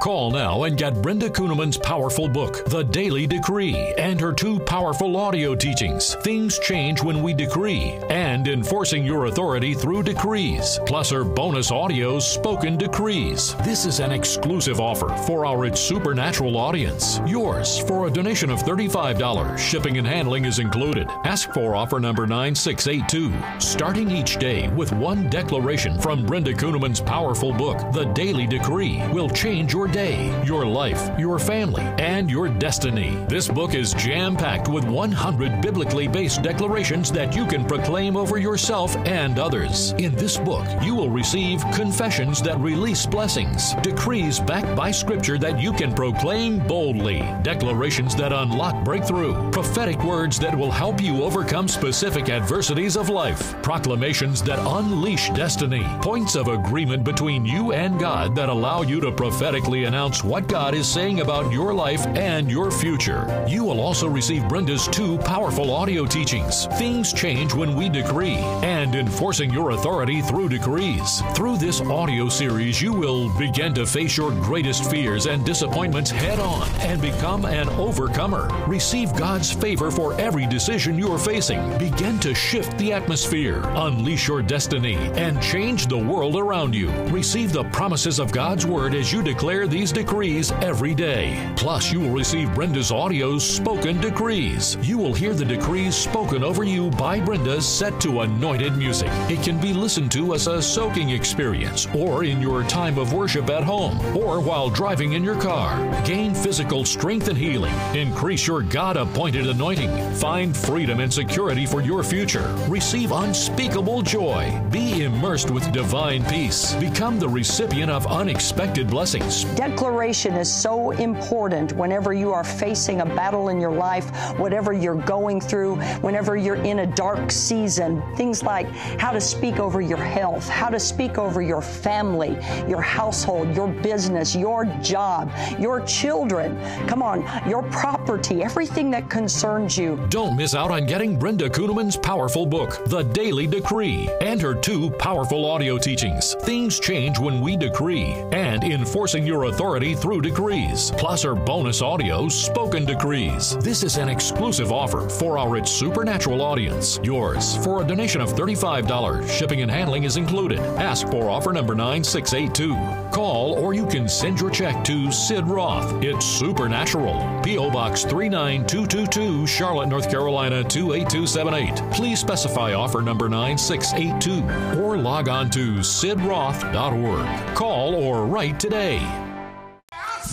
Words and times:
Call 0.03 0.33
now 0.33 0.65
and 0.65 0.77
get 0.77 1.01
Brenda 1.01 1.31
Kunneman's 1.31 1.79
powerful 1.79 2.29
book, 2.29 2.65
The 2.65 2.83
Daily 2.83 3.25
Decree, 3.25 3.95
and 3.97 4.21
her 4.21 4.33
two 4.33 4.59
powerful 4.59 5.17
audio 5.17 5.55
teachings, 5.55 6.17
Things 6.25 6.59
Change 6.59 7.05
When 7.05 7.23
We 7.23 7.33
Decree, 7.33 8.01
and 8.11 8.49
Enforcing 8.49 9.07
Your 9.07 9.27
Authority 9.27 9.75
Through 9.75 10.03
Decrees, 10.03 10.81
plus 10.87 11.11
her 11.11 11.23
bonus 11.23 11.71
audios, 11.71 12.23
Spoken 12.23 12.77
Decrees. 12.77 13.55
This 13.63 13.87
is 13.87 14.01
an 14.01 14.11
exclusive 14.11 14.81
offer 14.81 15.09
for 15.25 15.47
our 15.47 15.67
It's 15.67 15.79
Supernatural 15.79 16.57
audience. 16.57 17.21
Yours 17.25 17.79
for 17.79 18.09
a 18.09 18.11
donation 18.11 18.51
of 18.51 18.59
$35. 18.59 19.57
Shipping 19.57 19.99
and 19.99 20.07
handling 20.07 20.47
is 20.47 20.59
included. 20.59 21.09
Ask 21.23 21.53
for 21.53 21.77
offer 21.77 22.01
number 22.01 22.27
9682. 22.27 23.33
Starting 23.61 24.11
each 24.11 24.37
day 24.39 24.67
with 24.71 24.93
one 24.93 25.31
declaration 25.31 25.97
from 26.01 26.27
Brenda 26.27 26.55
Kunneman's 26.55 27.01
powerful 27.01 27.53
book, 27.53 27.93
The 27.93 28.07
Daily 28.07 28.49
Decree, 28.49 29.01
will 29.13 29.31
change 29.31 29.73
your 29.73 29.92
day, 29.93 30.43
your 30.45 30.65
life, 30.65 31.11
your 31.19 31.39
family, 31.39 31.83
and 31.99 32.31
your 32.31 32.49
destiny. 32.49 33.17
This 33.29 33.47
book 33.47 33.75
is 33.75 33.93
jam 33.95 34.35
packed 34.37 34.69
with 34.69 34.85
100 34.85 35.61
biblically 35.61 36.09
based 36.09 36.43
declarations 36.43 37.13
that 37.13 37.37
you 37.37 37.47
can 37.47 37.67
proclaim 37.67 38.17
over 38.17 38.39
yourself 38.39 38.97
and 39.07 39.39
others. 39.39 39.93
In 39.99 40.15
this 40.17 40.39
book, 40.39 40.67
you 40.83 40.95
will 40.95 41.11
receive 41.11 41.63
confessions 41.73 42.41
that 42.43 42.59
release 42.59 43.05
blessings, 43.05 43.75
decrees 43.83 44.41
backed 44.41 44.75
by 44.75 44.91
scripture 44.91 45.39
that 45.39 45.61
you 45.61 45.73
can 45.73 45.95
proclaim 45.95 46.59
boldly, 46.67 47.21
declarations 47.43 48.17
that 48.17 48.33
unlock 48.33 48.85
breakthrough, 48.85 49.51
prophetic 49.51 50.03
words 50.03 50.39
that 50.39 50.57
will 50.57 50.71
help 50.71 51.03
you 51.03 51.23
overcome 51.23 51.69
specific 51.69 52.31
adversities 52.31 52.97
of 52.97 53.11
life, 53.11 53.61
proclamations 53.63 54.43
that 54.43 54.59
unleash 54.59 55.29
destiny, 55.31 55.85
points 56.01 56.35
of 56.35 56.49
agreement 56.49 57.05
between 57.05 57.45
you 57.45 57.73
and 57.73 58.01
God 58.01 58.35
that 58.35 58.49
allow 58.49 58.81
you 58.81 58.99
to 59.01 59.13
prophetically 59.13 59.82
announce 59.85 60.25
what 60.25 60.49
God 60.49 60.75
is 60.75 60.89
saying 60.89 61.21
about 61.21 61.53
your 61.53 61.75
life 61.75 62.07
and 62.09 62.51
your 62.51 62.71
future. 62.71 63.45
You 63.49 63.65
will 63.65 63.81
also 63.81 64.09
receive 64.09 64.49
Brenda's 64.49 64.89
two 64.89 65.19
powerful 65.19 65.71
audio 65.73 66.07
teachings 66.07 66.67
Things 66.79 67.13
Change 67.13 67.55
When 67.55 67.75
We 67.75 67.89
Decree 67.89 68.37
and 68.63 68.95
Enforcing 68.95 69.53
Your 69.53 69.71
Authority 69.71 70.23
Through 70.23 70.51
Decrees. 70.51 71.23
Through 71.35 71.57
this 71.59 71.81
audio 71.81 72.29
series, 72.29 72.81
you 72.81 72.93
will 72.93 73.29
begin 73.39 73.75
to 73.75 73.87
face 73.87 74.17
your 74.17 74.31
greatest 74.31 74.91
fears 74.91 75.27
and 75.27 75.45
disappointments 75.45 76.11
head 76.11 76.41
on 76.41 76.69
and 76.81 77.01
become 77.01 77.45
an 77.45 77.69
overcomer. 77.71 78.49
Receive 78.67 79.15
God's 79.17 79.53
favor 79.53 79.91
for 79.91 80.19
every 80.21 80.47
decision 80.47 80.99
you 80.99 81.13
are 81.13 81.19
facing. 81.19 81.79
Begin 81.79 82.19
to 82.21 82.35
shift 82.35 82.77
the 82.79 82.93
atmosphere, 82.93 83.63
unleash 83.75 84.29
your 84.29 84.43
destiny, 84.43 84.97
and 84.97 85.43
change 85.43 85.87
the 85.87 85.99
world 85.99 86.37
around 86.37 86.75
you. 86.75 86.91
Receive 87.07 87.53
the 87.53 87.65
promises 87.65 88.19
of 88.19 88.33
God's 88.33 88.67
Word 88.67 88.95
as 88.95 89.13
you 89.13 89.23
declare 89.23 89.62
these 89.67 89.93
decrees 89.93 90.51
every 90.63 90.95
day. 90.95 91.53
Plus, 91.57 91.93
you 91.93 92.01
will 92.01 92.11
receive 92.11 92.55
Brenda's 92.55 92.91
audios 92.91 93.41
spoken 93.41 94.01
decrees. 94.01 94.77
You 94.83 94.99
will 94.99 95.15
hear 95.15 95.35
the 95.35 95.45
decrees 95.45 95.95
spoken 95.95 96.43
over 96.43 96.65
you 96.65 96.91
by 96.91 97.21
Brenda 97.21 97.61
set 97.61 98.01
to 98.01 98.21
anointed 98.21 98.77
music. 98.77 99.09
It 99.31 99.43
can 99.43 99.61
be 99.61 99.73
listened 99.73 100.13
to 100.13 100.35
as 100.35 100.47
a 100.47 100.61
soaking 100.61 101.11
experience 101.11 101.87
or 101.95 102.25
in 102.25 102.41
your 102.41 102.63
time 102.65 102.99
of 102.99 103.13
worship 103.13 103.51
at 103.51 103.65
home 103.65 103.99
or 104.17 104.41
while 104.41 104.71
driving 104.71 105.13
in 105.13 105.25
your 105.25 105.41
car. 105.41 105.77
Gain 106.05 106.35
physical 106.35 106.85
strength 106.85 107.29
and 107.29 107.39
healing. 107.39 107.75
Increase 107.95 108.47
your 108.47 108.63
God 108.63 108.97
appointed 108.97 109.47
anointing. 109.47 109.91
Find 110.15 110.57
freedom 110.57 111.01
and 111.01 111.13
security 111.13 111.67
for 111.67 111.81
your 111.81 112.03
future. 112.03 112.55
Receive 112.69 113.13
unspeakable 113.13 114.03
joy. 114.03 114.61
Be 114.71 115.05
immersed 115.05 115.51
with 115.51 115.71
divine 115.73 116.25
peace. 116.25 116.75
Become 116.75 117.19
the 117.19 117.29
recipient 117.29 117.91
of 117.91 118.07
unexpected 118.07 118.89
blessings. 118.89 119.45
Declaration 119.55 120.35
is 120.35 120.51
so 120.51 120.93
important 120.93 121.75
whenever 121.75 122.15
you 122.15 122.33
are 122.33 122.43
facing 122.43 123.03
a 123.03 123.05
battle 123.05 123.51
in 123.51 123.61
your 123.61 123.71
life, 123.71 124.09
whatever 124.39 124.73
you're 124.73 124.95
going 124.95 125.43
through, 125.43 125.77
whenever 126.01 126.39
you're 126.39 126.57
in 126.57 126.79
a 126.79 126.87
dark 126.87 127.31
season. 127.31 128.03
Things 128.17 128.43
like 128.43 128.67
how 128.99 129.13
to 129.13 129.21
speak 129.21 129.59
over 129.59 129.83
your 129.83 129.99
health, 129.99 130.49
how 130.49 130.71
to 130.71 130.81
speak 130.81 131.19
over 131.19 131.43
your 131.43 131.61
family, 131.61 132.39
your 132.67 132.81
household, 132.81 133.55
your 133.55 133.69
business, 133.69 134.35
your 134.35 134.65
job, 134.81 135.31
your 135.59 135.81
children. 135.83 136.59
Come 136.87 137.03
on, 137.03 137.23
your 137.47 137.63
property, 137.65 138.43
everything 138.43 138.91
that 138.93 139.11
concerns 139.11 139.77
you. 139.77 140.03
Don't 140.09 140.35
miss 140.35 140.55
out 140.55 140.71
on 140.71 140.87
getting 140.87 141.19
Brenda 141.19 141.51
Kunneman's 141.51 141.99
powerful 141.99 142.47
book, 142.47 142.83
The 142.87 143.03
Daily 143.03 143.47
Decree, 143.47 144.09
and 144.23 144.41
her 144.41 144.55
two 144.55 144.91
powerful 144.93 145.45
audio 145.45 145.77
teachings, 145.77 146.35
Things 146.41 146.81
Change 146.81 147.19
When 147.19 147.43
We 147.43 147.57
Decree, 147.57 148.15
and 148.33 148.65
Enforcing 148.65 149.27
Your 149.27 149.42
Authority 149.45 149.95
Through 149.95 150.23
Decrees, 150.23 150.93
plus 150.97 151.23
her 151.23 151.35
bonus 151.35 151.83
audio, 151.83 152.29
Spoken 152.29 152.85
Decrees. 152.85 153.57
This 153.59 153.83
is 153.83 153.97
an 153.97 154.09
exclusive 154.09 154.73
offer 154.73 155.09
for 155.09 155.39
our 155.39 155.57
It's 155.57 155.71
Supernatural 155.71 156.43
audience. 156.43 157.01
Yours 157.03 157.57
for 157.65 157.83
a 157.83 157.87
donation 157.87 158.21
of 158.21 158.31
$35. 158.31 159.29
Shipping 159.29 159.63
and 159.63 159.71
handling 159.71 160.05
is 160.05 160.17
included. 160.17 160.59
Ask 160.79 161.09
for 161.09 161.31
offer 161.31 161.53
number 161.53 161.75
9682. 161.75 162.75
Call 163.11 163.55
or 163.55 163.75
you 163.75 163.87
can 163.87 164.09
send 164.09 164.41
your 164.41 164.51
check 164.51 164.85
to 164.85 165.11
Sid 165.11 165.47
Roth. 165.47 166.03
It's 166.03 166.25
Supernatural. 166.25 167.41
P.O. 167.43 167.71
Box 167.71 168.05
39222, 168.05 169.47
Charlotte, 169.47 169.89
North 169.89 170.11
Carolina 170.11 170.63
28278. 170.65 171.93
Please 171.93 172.21
specify 172.21 172.75
offer 172.75 173.03
number 173.03 173.29
9682 173.29 174.81
or 174.81 174.97
log 174.97 175.29
on 175.29 175.51
to 175.51 175.77
sidroth.org. 175.77 177.55
Call 177.55 177.95
or 177.95 178.27
write 178.27 178.59
today. 178.61 179.01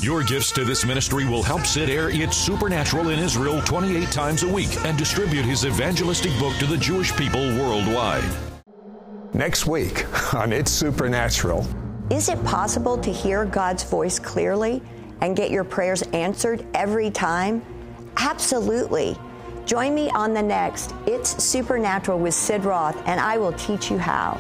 Your 0.01 0.23
gifts 0.23 0.53
to 0.53 0.63
this 0.63 0.85
ministry 0.85 1.25
will 1.25 1.43
help 1.43 1.65
Sid 1.65 1.89
air 1.89 2.09
It's 2.09 2.38
Supernatural 2.38 3.09
in 3.09 3.19
Israel 3.19 3.62
28 3.63 4.09
times 4.09 4.43
a 4.43 4.47
week 4.47 4.69
and 4.85 4.97
distribute 4.97 5.43
his 5.43 5.65
evangelistic 5.65 6.31
book 6.39 6.55
to 6.59 6.65
the 6.65 6.77
Jewish 6.77 7.13
people 7.17 7.41
worldwide. 7.57 8.23
Next 9.33 9.65
week 9.65 10.05
on 10.33 10.53
It's 10.53 10.71
Supernatural. 10.71 11.67
Is 12.09 12.29
it 12.29 12.41
possible 12.45 12.97
to 12.97 13.12
hear 13.12 13.43
God's 13.43 13.83
voice 13.83 14.19
clearly 14.19 14.81
and 15.19 15.35
get 15.35 15.51
your 15.51 15.65
prayers 15.65 16.01
answered 16.13 16.65
every 16.73 17.12
time? 17.12 17.62
Absolutely. 18.15 19.17
Join 19.65 19.93
me 19.93 20.09
on 20.12 20.33
the 20.33 20.41
next 20.41 20.95
It's 21.07 21.43
Supernatural 21.43 22.19
with 22.19 22.33
Sid 22.33 22.63
Roth, 22.63 22.95
and 23.05 23.19
I 23.19 23.38
will 23.38 23.53
teach 23.53 23.91
you 23.91 23.97
how. 23.97 24.39